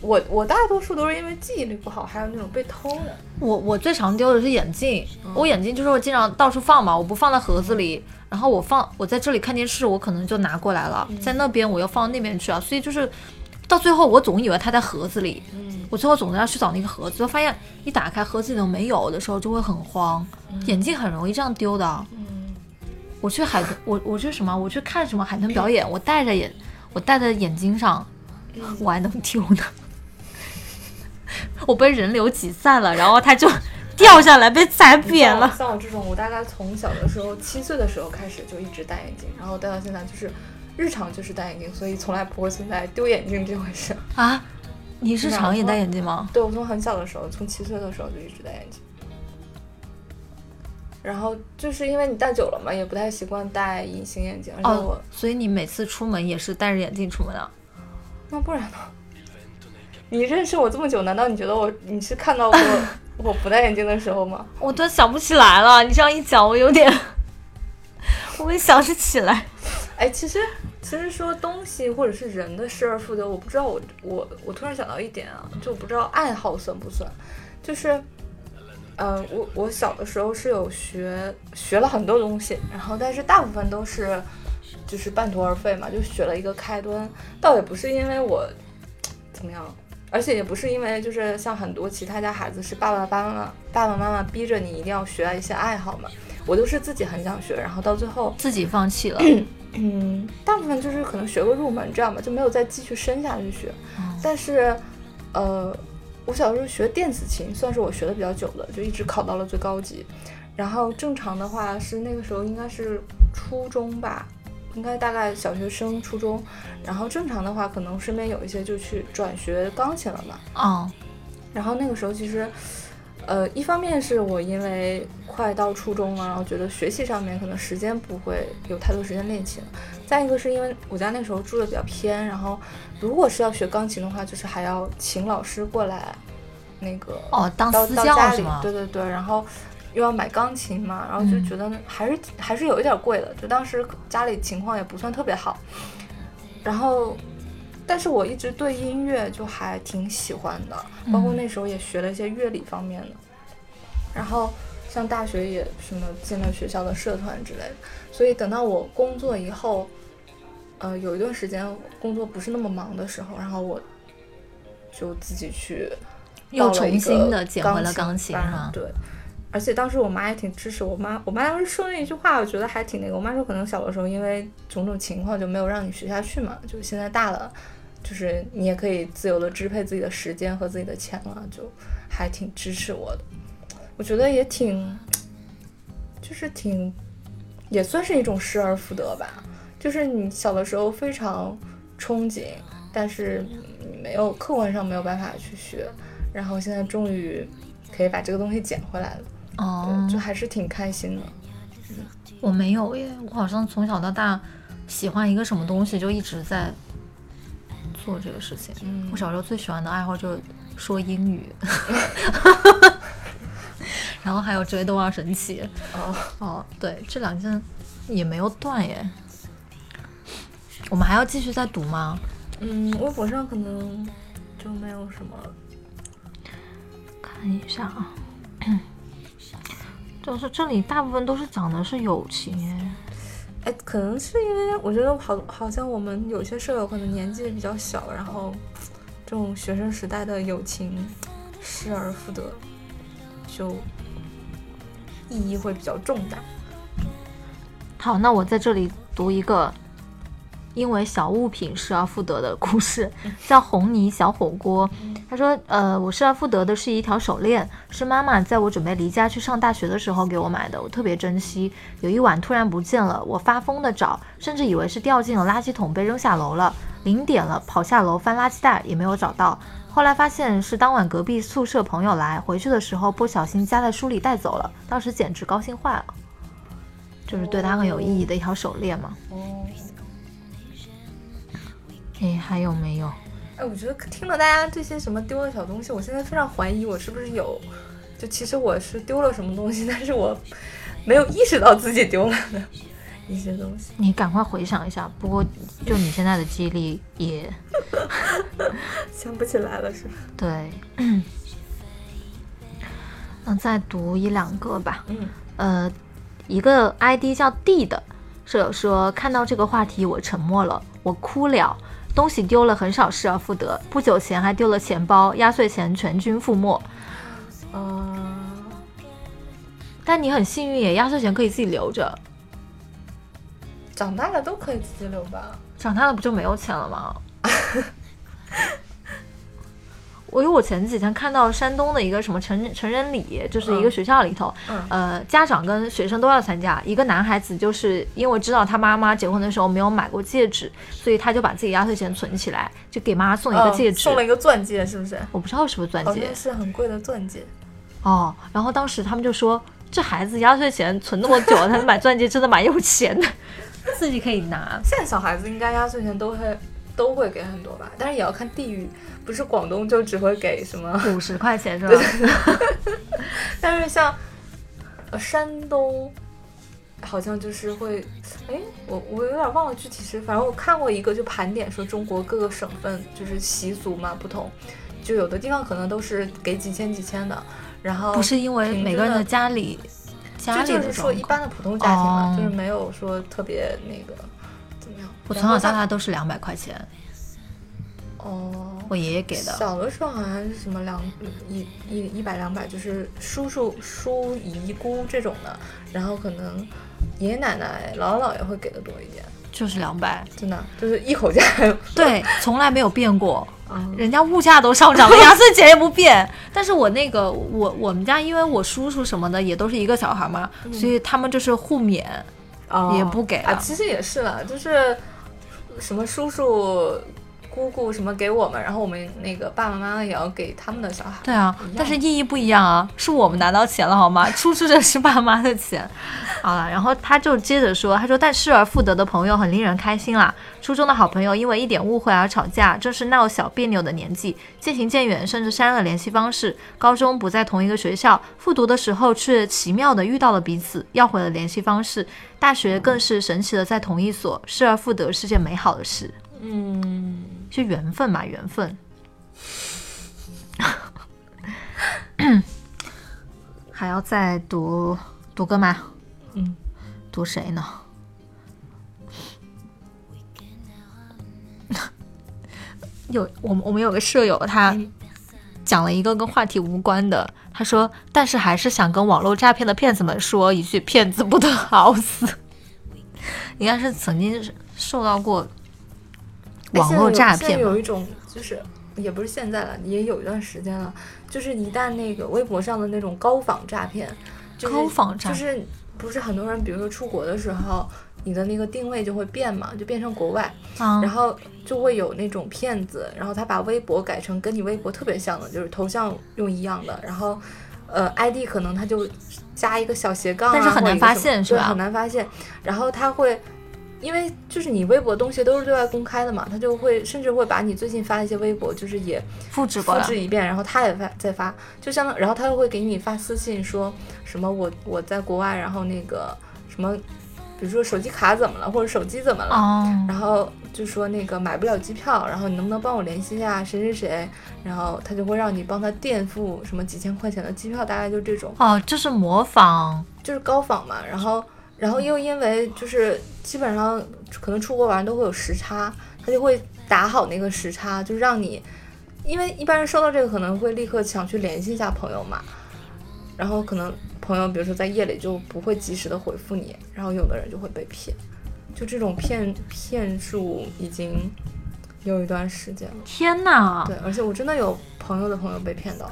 [0.00, 3.16] 我我大多数都是因为记忆力不好，还有那种被偷的。
[3.40, 8.04] 我我最常丢的是眼镜，我眼镜就是我经常到处放嘛，我不放在盒子里，
[8.34, 13.08] 然后我放我在这里看电视，我可能就拿过来了，在那边我又放到那边去啊，所以就是
[13.68, 15.40] 到最后我总以为它在盒子里。
[15.88, 20.26] 我最后总是要去找那个盒子，就发现一打开盒子里都没有的时候，就会很慌。
[20.66, 22.04] 眼镜很容易这样丢的。
[23.20, 24.56] 我去海豚，我我去什么？
[24.56, 25.88] 我去看什么海豚表演？
[25.88, 26.52] 我戴着眼，
[26.92, 28.04] 我戴在眼睛上，
[28.80, 29.62] 我还能丢呢。
[31.68, 33.48] 我被人流挤散了，然后它就
[33.96, 35.54] 掉下来，被踩扁了。
[35.56, 40.30] 像我这种，我大概从小的时候七岁的时候开始就一直戴眼镜，然后戴到现在就是
[40.76, 44.42] 日常就是戴眼镜，所以从来不会存在丢眼镜这回事啊。
[45.00, 46.28] 你日常也戴眼镜吗？
[46.32, 48.80] 对，我从很小的时候，从七岁的时候就一直戴眼镜。
[51.02, 54.54] 然后就是因为你戴久了嘛，也不太习惯戴隐形眼镜。
[54.62, 57.50] 哦，所以你每次出门也是戴着眼镜出门啊？
[58.30, 58.78] 那不然呢？
[60.08, 62.58] 你认识我这么久，难道你觉得我你是看到过
[63.24, 64.44] 我不戴眼镜的时候吗？
[64.60, 65.82] 我都想不起来了。
[65.82, 66.92] 你这样一讲，我有点，
[68.38, 69.46] 我没想起来。
[69.96, 70.38] 哎，其实
[70.82, 77.10] 其实说东西或者是人的失而复得，我不知道我我我突然想到一点啊，就我不知道爱好算不算，
[77.62, 78.00] 就是。
[78.96, 84.22] 呃，我我小的时候是有学学了很多东西，然后但是大部分都是
[84.86, 87.10] 就是半途而废嘛，就学了一个开端，
[87.40, 88.48] 倒也不是因为我
[89.32, 89.66] 怎么样，
[90.14, 96.08] 而且也不是因为就是像很多其他家孩子是爸爸妈妈爸爸妈妈逼着你一定要学一些爱好嘛，
[96.46, 99.20] 我都是自己很想学，然后到最后自己放弃了。
[99.72, 103.72] 嗯，大部分就是可能学个入门这样吧，就没有再继续深下去学。
[104.22, 104.76] 但是，
[105.32, 105.76] 呃，
[106.24, 110.06] 我小时候学电子琴，算是我学的比较久的，就一直考到了最高级。
[110.54, 113.02] 然后正常的话是那个时候应该是
[113.32, 114.28] 初中吧，
[114.74, 116.42] 应该大概小学生、初中。
[116.84, 120.38] 然后正常的话，可能身边有一些就去转学钢琴了嘛。
[120.54, 120.90] 哦，
[121.52, 122.48] 然后那个时候其实，
[123.26, 129.62] 呃，一方面是我因为快到初中了，然后觉得学习上面可能时间不会有太多时间练琴。
[130.06, 132.60] 再一个是因为我家那时候住的比较偏，然后
[133.00, 136.14] 如果是要学钢琴的话，就是还要请老师过来，
[136.78, 138.60] 那个哦，当到私到家里教是吗，？
[138.60, 139.44] 对对对，然后
[139.94, 141.44] 又要买钢琴嘛，然后就嗯。
[141.46, 145.58] 觉得还是、还是有一点贵的，就当时家里情况也不算特别好，
[146.62, 147.16] 然后。
[147.86, 150.76] 但是我一直对音乐就还挺喜欢的，
[151.12, 153.08] 包括嗯那时候也学了一些乐理方面的，
[154.14, 154.50] 然后
[154.88, 157.74] 像大学也什么进了学校的社团之类的，
[158.10, 159.86] 所以等到我工作以后，
[160.78, 161.62] 呃，有一段时间
[162.00, 163.78] 工作不是那么忙的时候，然后我
[164.90, 165.92] 就自己去
[166.52, 168.34] 又重新的捡回了钢琴
[168.72, 168.82] 对，
[169.54, 173.14] 而且当时我妈也挺支持我妈，我妈当时说了一句话，我觉得还挺那个。
[173.14, 177.52] 我妈说，可能小的时候因为种种情况就没有让你学下去嘛，就是现在大了，
[178.02, 181.70] 就是你也可以自由的支配自己的时间和自己的钱了，就
[182.10, 183.24] 还挺支持我的。
[183.96, 184.98] 我觉得也挺，
[186.20, 186.92] 就是挺，
[187.70, 189.40] 也算是一种失而复得吧。
[189.78, 191.56] 就是你小的时候非常
[191.96, 192.46] 憧憬，
[192.92, 193.46] 但是
[193.78, 195.88] 你没有客观上没有办法去学，
[196.32, 197.48] 然后现在终于
[197.96, 199.20] 可以把这个东西捡回来了，
[199.58, 201.22] 哦对，，就还是挺开心的。
[202.40, 204.38] 我没有耶，我好像从小到大
[204.86, 206.72] 喜欢一个什么东西就一直在
[208.04, 208.74] 做这个事情。
[208.82, 210.40] 嗯我小时候最喜欢的爱好就是
[210.76, 211.52] 说英语，
[214.22, 215.62] 然后还有追动画神奇。
[215.94, 217.60] 哦，哦，对，这两件
[218.08, 219.08] 也没有断耶。
[220.90, 222.18] 我们还要继续再读吗？
[222.60, 224.06] 嗯，微博上可能
[224.62, 225.36] 就没有什么。
[227.22, 228.10] 看一下啊，
[230.24, 232.90] 就是这里大部分都是讲的是友情耶。
[233.64, 238.54] 哎，可能是因为我觉得好，好像我们有些舍友可能年纪比较小，然后
[239.26, 240.96] 这种学生时代的友情
[241.60, 242.50] 失而复得，
[243.46, 243.70] 就
[245.28, 246.38] 意义会比较重大。
[247.98, 249.72] 好，那我在这里读一个
[250.74, 253.10] 因为小物品失而复得的故事，
[253.46, 254.88] 叫红泥小火锅。
[255.30, 261.72] 他说，呃，我失而复得的是一条手链，是妈妈在我准备离家去上大学的时候给我买的，我特别珍惜。
[262.00, 266.74] 有一晚突然不见了，我发疯的找，甚至以为是掉进了垃圾桶被扔下楼了。
[267.04, 269.58] 零点了，跑下楼翻垃圾袋也没有找到。
[269.90, 276.04] 后来发现是当晚隔壁宿舍朋友来，回去的时候不小心夹在书里带走了，当时简直高兴坏了。
[277.26, 279.14] 就是对他很有意义的一条手链嘛。
[279.30, 279.36] 哦，
[282.20, 283.10] 诶，还有没有？
[283.56, 287.60] 哎，我觉得听了大家这些什么丢的小东西，我现在非常怀疑我是不是有，
[288.18, 290.36] 就其实我是丢了什么东西，但是我
[291.04, 292.62] 没有意识到自己丢了的
[293.28, 293.92] 一些东西。
[293.96, 295.10] 你赶快回想一下。
[295.20, 295.44] 不过
[295.86, 297.52] 就你现在的记忆力也
[299.12, 300.14] 想不起来了，是吧？
[300.36, 300.70] 对。
[303.44, 305.04] 那再读一两个吧。
[305.06, 305.92] 嗯，呃，
[306.48, 308.02] 一个 ID 叫 D 的
[308.46, 311.76] 舍友说，看到这个话题我沉默了，我哭了。
[312.14, 316.80] 东西丢了很少失而复得，不久前还丢了钱包，压岁钱全军覆没。
[317.72, 318.34] 呃，
[320.04, 322.16] 但你很幸运耶，压岁钱可以自己留着，
[323.96, 325.58] 长大了都可以自己留吧？
[325.76, 327.16] 长大了不就没有钱了吗？
[330.34, 336.82] 我因为我前几天看到山东的一个什么成成人礼，就是一个嗯学校里头，嗯呃，家长跟学生都要参加。
[336.84, 344.00] 一个男孩子就是因为知道他妈妈结婚的时候没有买过戒指，所以他就把自己压岁钱存起来，就给妈妈送一个嗯戒指。
[344.00, 345.16] 送了一个钻戒，是不是？
[345.30, 347.46] 我不知道是不是钻戒是很贵的钻戒。
[348.02, 348.34] 哦。
[348.52, 353.28] 然后当时他们就说，这孩子压岁钱存那么久，他买钻戒真的蛮有钱的，
[353.96, 354.80] 自己可以拿。
[354.82, 356.58] 现在小孩子应该压岁钱都会
[356.96, 358.88] 都会给很多吧，但是也要看地域，
[359.24, 362.00] 不是广东就只会给什么，五十块钱是吧？
[363.60, 364.14] 但是像
[365.10, 366.12] 呃山东。
[367.02, 368.04] 好好像就是会，
[368.48, 374.50] 哎，我我有点忘了具体是，反正我看过一个就盘点说中国各个省份就是习俗嘛不同，
[375.04, 377.40] 就有的地方可能都是给几千几千的，
[377.82, 379.78] 然后不是因为每个人的家里
[380.38, 384.18] 家里是说一般的普通家庭嘛，哦就是没有说特别那个。
[385.26, 386.76] 我从小到大都是两百块钱，
[388.18, 389.52] 哦，我爷爷给的。
[389.58, 391.00] 小的时候好像是什么两
[391.48, 395.58] 一一一百两百，就是叔叔叔姨姑这种的，
[395.92, 396.66] 然后可能
[397.18, 401.42] 爷爷奶奶姥姥姥爷会给的多一点，就是两百，真的就是一口价。
[401.96, 403.46] 对，从来没有变过。
[403.70, 406.28] 嗯，人家物价都上涨了呀，所以钱也不变。
[406.52, 412.04] 但是我那个我我们家，因为我叔叔什么的也都是一个小孩嘛，所以他们就是互免。
[412.70, 414.96] 哦也不给啊，啊其实也是了，就是
[415.80, 417.00] 什么叔叔。
[417.54, 421.12] 姑姑什么给我们，然后我们那个爸爸妈妈也要给他们的小孩。
[421.22, 424.28] 对啊，但是意义不一样啊，是我们拿到钱了好吗？
[424.32, 425.88] 出去的是爸妈的钱。
[426.42, 430.34] 好了，然后他就接着说，他说但失而复得的朋友很令人开心啦。
[430.60, 436.56] 初中的好朋友因为一点误会而吵架，正是闹小别扭的年纪，渐行渐远，甚至删了联系方式。
[436.78, 442.06] 高中不在同一个学校，复读的时候却奇妙的遇到了彼此，要回了联系方式。
[442.38, 447.24] 大学更是神奇的在同一所，失而复得是件美好的事，嗯，
[447.54, 448.76] 就缘分嘛，缘分。
[453.70, 454.98] 还要再读
[455.36, 455.76] 读个嘛？
[456.32, 456.56] 嗯，
[457.12, 457.64] 读谁呢？
[463.10, 464.76] 有我们我们有个舍友，他
[465.64, 472.26] 讲了一个跟话题无关的，他说，但是还是想跟网络诈骗的骗子们说一句：骗子不得好死。
[473.58, 475.63] 应该是曾经受到过哎
[476.74, 478.60] 网络诈现在有现在骗有一种就是
[478.96, 480.92] 也不是现在了，也有一段时间了，
[481.28, 484.08] 就是一旦那个微博上的那种高仿诈骗，
[484.56, 485.66] 就是、高仿诈就是
[485.98, 487.88] 不是很多人，比如说出国的时候，
[488.22, 490.42] 你的那个定位就会变嘛，就变成国外，
[490.78, 491.00] 啊。
[491.02, 497.36] 然后就会有那种骗子，然后他把微博改成跟你微博特别像的，就是头像用一样的，然后
[497.88, 499.08] 呃 ID 可能他就
[499.54, 501.64] 加一个小斜杠、啊，但是很难发现是吧？
[501.64, 502.26] 很难发现。
[502.62, 503.40] 然后他会，
[504.04, 509.18] 因为就是你微博东西都是对外公开的嘛，他就会甚至会把你最近发的一些微博，就是也
[509.50, 513.90] 复复制过来，制一遍，然后他也发再发，就相当，然后他又会给你发私信说
[514.24, 516.36] 什么我我在国外，然后那个
[516.68, 516.94] 什么，
[517.58, 524.28] 比如说手机卡怎么了，或者手机怎么了，哦，然后就说那个买不了机票，然后你能不能帮我联系一下谁谁谁，
[524.62, 530.96] 然后他就会让你帮他垫付什么几千块钱的机票，大概就这种，哦，就是模仿，就是高仿嘛。
[531.08, 531.42] 然后，
[531.76, 534.02] 然后又因为就是基本上
[534.40, 535.92] 可能出国玩都会有时差，
[536.24, 538.62] 他就会打好那个时差，就让你，
[539.24, 542.42] 因为一般人收到这个可能会立刻想去联系一下朋友嘛，
[543.36, 548.16] 然后可能朋友比如说在夜里就不会及时的回复你，然后有的人就会被骗，
[548.74, 551.30] 就这种骗骗术已经
[552.04, 552.94] 有一段时间了。
[553.04, 556.10] 天哪，对，而且我真的有朋友的朋友被骗到，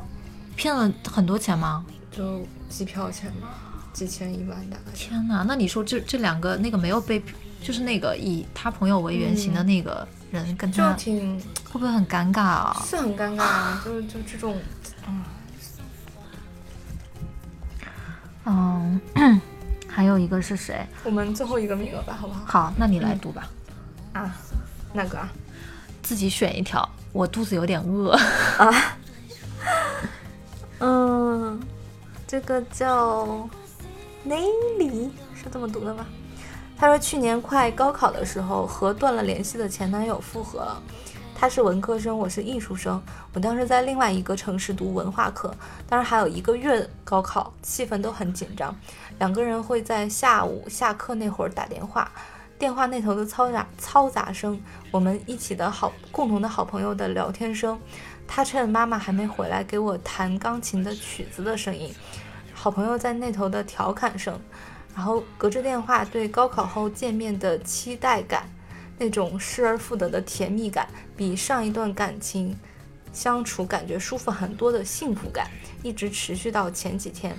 [0.57, 1.85] 骗了很多钱吗？
[2.11, 3.49] 就机票钱嘛，
[3.93, 4.93] 几千一万大概。
[4.95, 7.23] 天哪，那你说这这两个那个没有被，
[7.63, 11.39] 就是那个以他朋友为原型的那个人跟就他挺
[11.71, 12.83] 会不会很尴尬啊？
[12.87, 14.57] 是很尴尬啊，就是就这种，
[18.45, 19.41] 嗯，嗯
[19.89, 20.87] 还有一个是谁？
[21.05, 22.45] 我们最后一个名额吧，好不好？
[22.47, 23.49] 好，那你来读吧，
[24.15, 24.35] 啊，
[24.93, 25.29] 那个啊，
[26.03, 26.89] 自己选一条。
[27.13, 28.19] 我肚子有点饿
[28.57, 28.97] 啊。
[30.79, 31.61] 嗯，
[32.27, 33.47] 这个叫
[34.27, 36.07] Nelly 是这么读的吗？
[36.77, 40.83] 他说去年快高考的时候，和断了联系的前男友复合了。
[41.35, 43.03] 他是文科生，我是艺术生。
[43.33, 45.53] 我当时在另外一个城市读文化课，
[45.89, 48.75] 当时还有一个月高考，气氛都很紧张。
[49.19, 52.09] 两个人会在下午下课那会儿打电话，
[52.59, 54.61] 电话那头的嘈杂嘈杂声，
[54.93, 57.77] 我们一起的好共同的好朋友的聊天声，
[58.29, 61.93] 他趁妈妈还没回来给我弹钢琴的曲子的声音，
[62.63, 64.39] 好朋友在那头的调侃声，
[64.95, 68.49] 然后隔着电话对高考后见面的期待感，
[68.97, 70.87] 那种失而复得的甜蜜感，
[71.17, 72.57] 比上一段感情
[73.13, 75.51] 相处感觉舒服很多的幸福感，
[75.83, 77.37] 一直持续到前几天。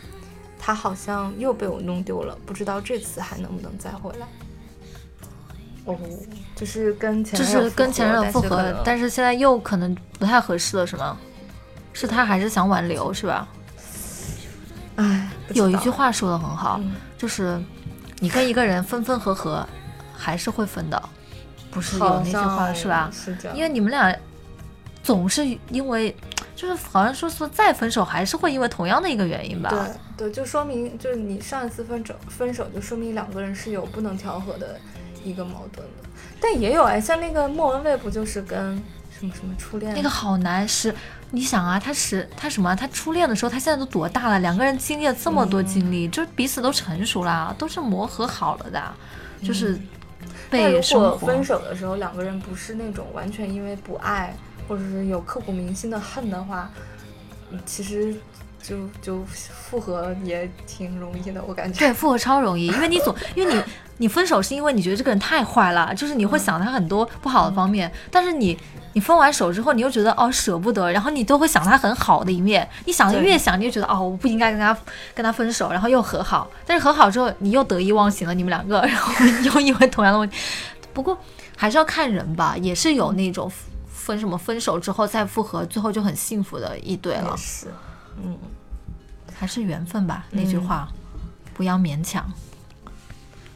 [0.59, 4.28] 他好像又被我弄丢了，不知道这次还能不能再回来。
[5.86, 5.97] 哦，
[6.53, 11.17] 就是跟前就是跟前任复合，但是现在又可能不太合适了，是吗？
[11.93, 13.47] 是他还是想挽留，是吧？
[14.96, 17.62] 唉，有一句话说的很好，嗯就是
[18.20, 19.68] 你跟一个人分分合合，
[20.16, 21.02] 还是会分的，
[21.72, 23.10] 不是有那句话是吧？
[23.12, 24.16] 是这样，因为你们俩
[25.02, 26.16] 总是因为
[26.56, 29.70] 就是好像说说再分手还是会因为同样的一个原因吧。
[29.70, 34.80] 对对，就说明就是你上一次分手分手，就说明两个人是有不能调和的
[35.24, 36.10] 一个矛盾的。
[36.39, 38.76] 但也有哎，像那个莫文蔚不就是跟
[39.18, 39.94] 什么什么初恋？
[39.96, 40.94] 那个好难是，
[41.36, 42.76] 你想啊，他是他什么？
[42.76, 44.38] 他初恋的时候，他现在都多大了？
[44.38, 48.94] 两个人经历了这么多经历，就是彼此都成熟了，都是磨合好了的，
[49.42, 49.80] 就是
[50.52, 51.18] 被生活。
[51.18, 54.36] 分手的时候，两个人不是那种完全因为不爱，
[54.68, 56.70] 或者是有刻骨铭心的恨的话，
[57.66, 58.16] 其实。
[58.66, 61.80] 就就复合也挺容易的，我感觉。
[61.80, 63.62] 对，复合超容易，因为你总因为你
[64.00, 67.92] 你分手是因为你觉得这个人太坏了，就是你会想他很多不好的方面。
[68.10, 68.58] 但是你
[68.94, 72.68] 你分完手之后，你又觉得哦舍不得，然后你都会想他很好的一面。
[72.86, 74.76] 你想的越想，你就觉得哦我不应该跟他
[75.14, 76.50] 跟他分手，然后又和好。
[76.66, 79.14] 但是和好之后，你又得意忘形了，你们两个，然后
[79.44, 80.38] 又因为同样的问题。
[80.94, 81.18] 不过
[81.58, 83.52] 还是要看人吧，也是有那种
[83.88, 87.36] 分什么分手之后再复合，最后就很幸福的一对了。
[87.38, 87.68] 是，
[88.24, 88.38] 嗯。
[89.36, 90.88] 还是缘分吧，那句话，
[91.54, 92.24] 不要勉强。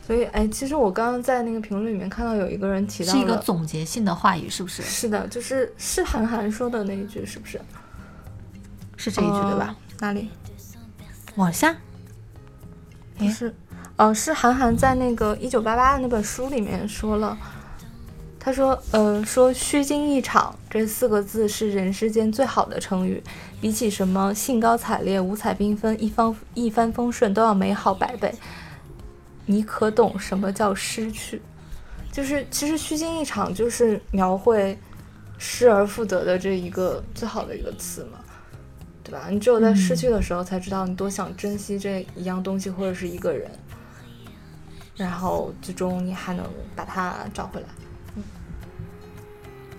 [0.08, 4.82] 所以，哎，其实我刚刚在那个评论里面看到有一个人提到是一个总结性的话语，是不是？
[4.82, 7.60] 是的，就是是韩寒说的那一句，是不是？
[8.96, 9.76] 是这一句对吧？
[10.00, 10.30] 哪里？
[11.36, 11.76] 往下？
[13.18, 13.54] 不是，
[13.98, 17.38] 哦，是韩寒在那个《一九八八》的那本书里面说了。
[18.40, 23.22] 他说：“呃，说虚惊一场这四个字是人世间最好的成语，
[23.60, 28.34] 比起什么兴高采烈、五彩缤纷、一方一帆风顺都要美好百倍。
[29.48, 31.42] 你可懂什么叫失去？
[32.12, 34.78] 就是其实虚惊一场就是描绘
[35.38, 38.20] 失而复得的这一个最好的一个词嘛，
[39.04, 39.28] 对吧？
[39.30, 43.50] 你只有在失去的时候才知道你多想珍惜这一样东西或者是一个人，
[44.96, 46.44] 然后最终你还能
[46.76, 47.68] 把它找回来。”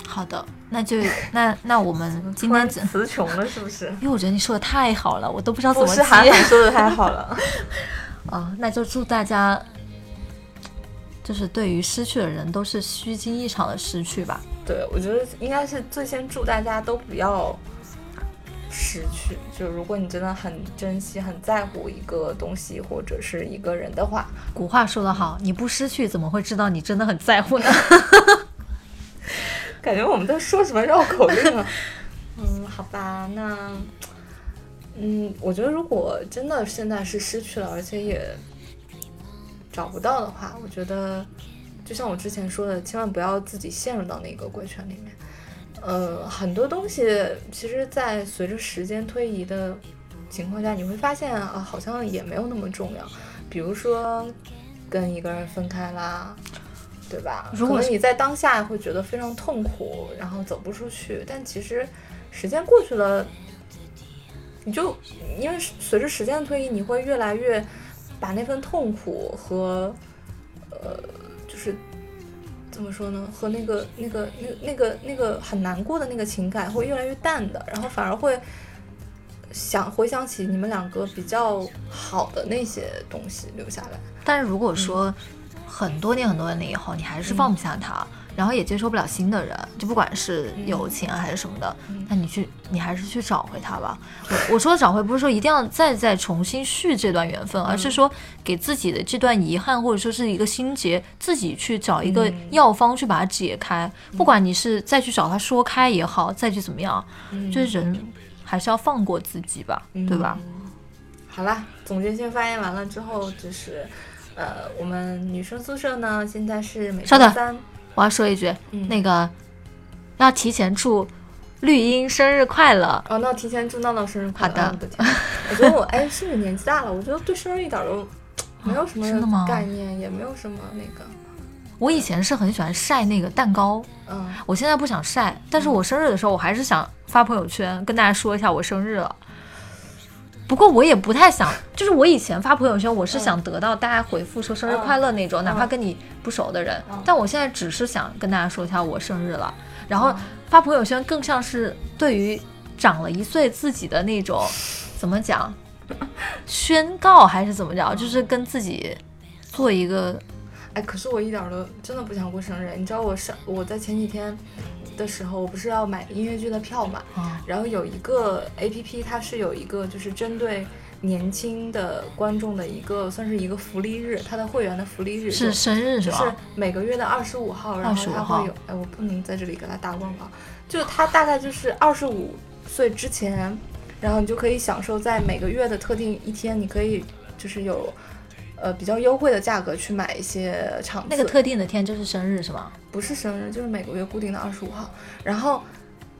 [0.07, 0.97] 好的，那就
[1.33, 3.87] 那那我们今天词穷了是不是？
[4.01, 6.03] 因为我觉得你说的太好了，我都不知道怎么接。
[6.03, 7.37] 韩寒说的太好了。
[8.31, 9.61] 啊，那就祝大家，
[11.25, 14.41] 就是对于失去的人都是虚惊一场的失去吧。
[14.67, 17.57] 对，我觉得应该是最先祝大家都不要
[18.71, 19.39] 失去。
[19.59, 27.67] 就如果你真的很珍惜、很在乎一个东西或者是一个人的话，古话说得好，你不失去怎么会知道你真的很在乎呢？
[29.81, 31.67] 感觉我们在说什么绕口令啊？
[32.37, 33.73] 嗯，好吧，那，
[34.99, 38.21] 嗯，我觉得如果真的现在是失去了，而且也
[39.73, 41.25] 找不到的话，我觉得
[41.85, 45.13] 就像我之前说的，千万不要自己陷入到那个怪圈里面。
[45.81, 47.03] 呃，很多东西
[47.53, 49.77] 其实，在随着时间推移的
[50.29, 53.09] 情况下，你会发现啊，好像也没有那么重要。
[53.49, 54.27] 比如说，
[54.91, 56.37] 跟一个人分开啦。
[57.11, 57.51] 对吧？
[57.55, 61.89] 如果你在当下会觉得非常痛苦，然后走不出去，但其实
[62.31, 63.27] 时间过去了，
[64.69, 64.95] 你就
[65.41, 67.65] 因为随着时间的推移，你会越来越
[68.21, 69.95] 把那份痛苦和
[70.71, 71.01] 呃，
[71.49, 71.75] 就是
[72.71, 73.27] 怎么说呢？
[73.33, 78.39] 和那个那个那那个那个很难过的那个情感会越来越淡的，然后反而会
[79.51, 83.99] 想回想起你们两个比较好的那些东西留下来。
[84.23, 85.15] 但是如果说。
[85.71, 88.05] 很多年很多年以后，你还是放不下他，
[88.39, 91.77] 然后也接受不了新的人，就不管是友情还是什么的，
[92.09, 93.99] 那你去，你还是去找回他吧。
[94.31, 98.09] 我我说的找回，不是说一定要再再重新续这段缘分，而是说
[98.45, 103.91] 给自己的这段遗憾或者说是一个心结，自己去找一个药方去把它解开。
[104.17, 107.05] 不管你是再去找他说开也好，再去怎么样，
[107.53, 108.07] 就是人
[108.45, 110.39] 还是要放过自己吧，对吧？
[111.27, 113.85] 好啦，总结性发言完了之后，就是。
[114.41, 117.57] 呃，我们女生宿舍呢，现在是每周三。
[117.95, 118.55] 我要说一句，
[118.89, 119.29] 那个
[120.19, 121.07] 要提前祝
[121.61, 123.03] 绿茵生日快乐。
[123.09, 124.55] 哦，那提前祝闹闹生日快乐。
[124.55, 124.89] 好的。
[125.51, 126.93] 我觉得我哎，是不是年纪大了？
[126.93, 128.07] 我觉得对生日一点都
[128.63, 131.05] 没有什么概念，也没有什么那个。
[131.79, 139.17] 我以前是很喜欢晒那个蛋糕，嗯，我现在不想晒，但是我生日的时候，我还是想发朋友圈跟大家说一下我生日了。
[140.49, 146.83] 不过我也不太想， 就是我以前发朋友圈，我是想得到大家回复说生日快乐那种，哪怕跟你不熟的人。
[147.05, 149.53] 但我现在只是想跟大家说一下我生日了，
[149.87, 150.13] 然后
[150.49, 152.41] 发朋友圈更像是对于
[152.79, 154.43] 长了一岁自己的那种，
[154.99, 155.53] 怎么讲，
[156.47, 158.97] 宣告还是怎么着，就是跟自己
[159.53, 160.19] 做一个。
[160.79, 164.37] 哎，可是我一点都真的不想过生日，你知道我上我在前几天。
[164.97, 167.01] 的时候，我不是要买音乐剧的票嘛？
[167.47, 170.67] 然后有一个 A P P，它是有一个就是针对
[171.03, 176.19] 年轻的观众的一个算是一个福利日，它的会员的福利日是生日是吧？
[176.19, 180.29] 就是每个月的二十五号，然后它会有，哎，我不能在这里给他打广告，
[180.69, 182.35] 就它大概就是二十五
[182.67, 183.57] 岁之前，
[184.01, 187.05] 然后你就可以享受在每个月的特定一天，你可以
[187.39, 187.95] 就是有
[188.61, 191.09] 呃比较优惠的价格去买一些场次。
[191.11, 192.73] 那个特定的天就是生日是吗？
[192.91, 194.91] 不是生日，就是每个月固定的二十五号。
[195.23, 195.63] 然后，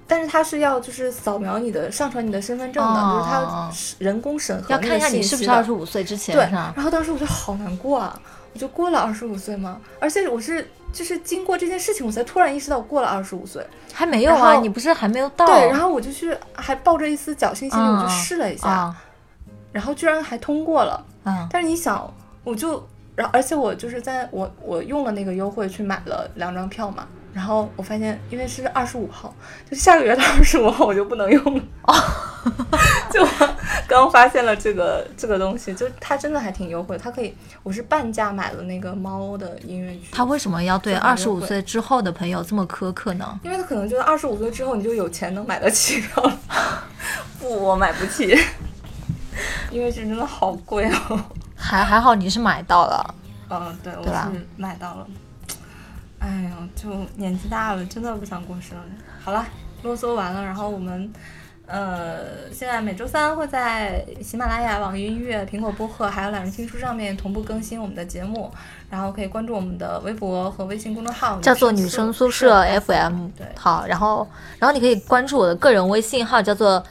[0.07, 8.21] 但是它是要就是扫描你的上传你的身份证的，哦就是它人工审核要看一下你是不是二十五岁之前对，然后当时我就好难过啊，
[8.53, 9.81] 我就过了二十五岁吗？
[10.01, 13.67] 而且我是就是经过这件事情，我才突然意识到我过了二十五岁。
[13.93, 15.45] 还没有啊，你不是还没有到？
[15.47, 18.97] 对，然后我就去还抱着一丝侥幸心理，我嗯就试了一下，啊
[19.73, 21.05] 然后居然还通过了。
[21.25, 22.11] 嗯但是你想，
[22.49, 27.07] 我就然后而且我就是在我我用了那个优惠去买了两张票嘛。
[27.35, 29.33] 然后我发现，因为是二十五号，
[29.71, 31.63] 就下个月的二十五号我就不能用了。
[31.83, 31.95] 哦，
[33.13, 37.33] 就我刚发现了这个这个东西，就它真的还挺优惠，它可以，
[37.63, 40.09] 我是半价买了那个猫的音乐剧。
[40.11, 43.39] 他为什么要对就二十五岁之后的朋友这么苛刻呢？
[43.45, 46.39] 因为他可能觉得二十五岁之后你就有钱能买得起票了。
[47.39, 48.37] 不，我买不起，
[49.71, 51.21] 音乐剧真的好贵哦。
[51.59, 53.15] 还还好你是买到了，
[53.51, 55.07] 嗯，对，我是买到了。
[56.21, 59.03] 哎呦，就年纪大了，真的不想过生日。
[59.23, 59.45] 好了，
[59.83, 61.13] 啰嗦完了，然后我们。
[61.71, 68.51] 呃，现在每周三会在喜马拉雅、网易云音乐、苹果播客还有懒人听书上面同步更新我们的节目，
[68.89, 73.29] 然后可以关注我们的微博和微信公众号，叫做女生宿舍 FM。
[73.37, 74.27] 对好，然后
[74.59, 76.83] 然后你可以关注我的个人微信号，叫做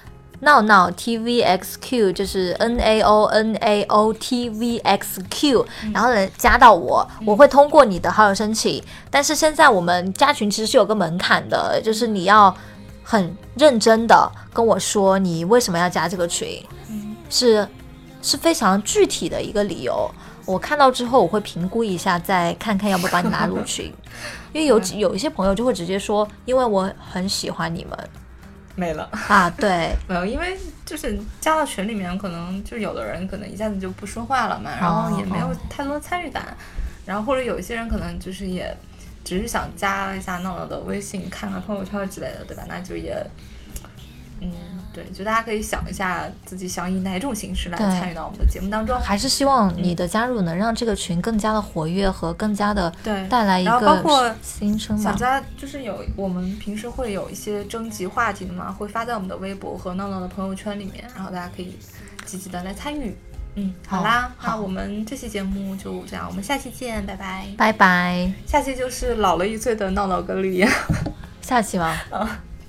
[0.42, 8.84] 闹闹 TVXQ，就是 N A O N A O T V X Q，然后呢加到我，我会通过你的好友申请。
[9.10, 12.56] 但是现在我们加群其实是有个门槛的，就是你要
[13.04, 16.64] 很认真的跟我说你为什么要加这个群，
[17.30, 17.68] 是
[18.22, 20.10] 是非常具体的一个理由。
[20.46, 23.94] 我看到之后，我会评估一下，再看看要不要把你拉入群。
[24.54, 27.98] 因为有有一些朋友就会直接说，因为我很喜欢你们
[28.78, 29.10] 没了。
[29.28, 36.56] 啊，对， 没有，因为就是加到群里面，可能就有的人可能一下子就不说话了嘛，然后也没有太多参与感，
[37.06, 38.74] 然后或者有一些人可能就是也
[39.26, 42.64] 只是想加一下闹闹的微信，看看朋友圈之类的，对吧？
[42.70, 43.26] 那就也，
[44.40, 44.52] 嗯，
[44.98, 49.00] 对，就大家可以想一下自己想以哪种形式来参与到我们的节目当中。
[49.00, 55.04] 还是希望你的加入能让这个群更加的活跃和更加的对带来一个新生吧。
[55.04, 61.78] 想加就是有我们平时会有一些征集话题的嘛，会发在我们的微博和闹闹的朋友圈里面，然后大家可以
[62.26, 63.16] 积极的来参与。
[63.54, 67.48] 嗯，好啦，好那我们这期节目就这样，我们下期见，拜拜。
[67.56, 70.68] 拜拜，下期就是老了一岁的闹闹跟绿叶。
[71.42, 71.96] 下期吗？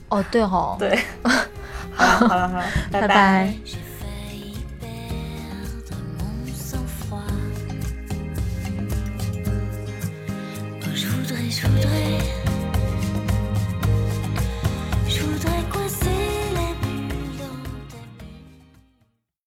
[0.08, 0.98] 哦，对哦，对，
[1.98, 3.54] 好了好了好了，拜拜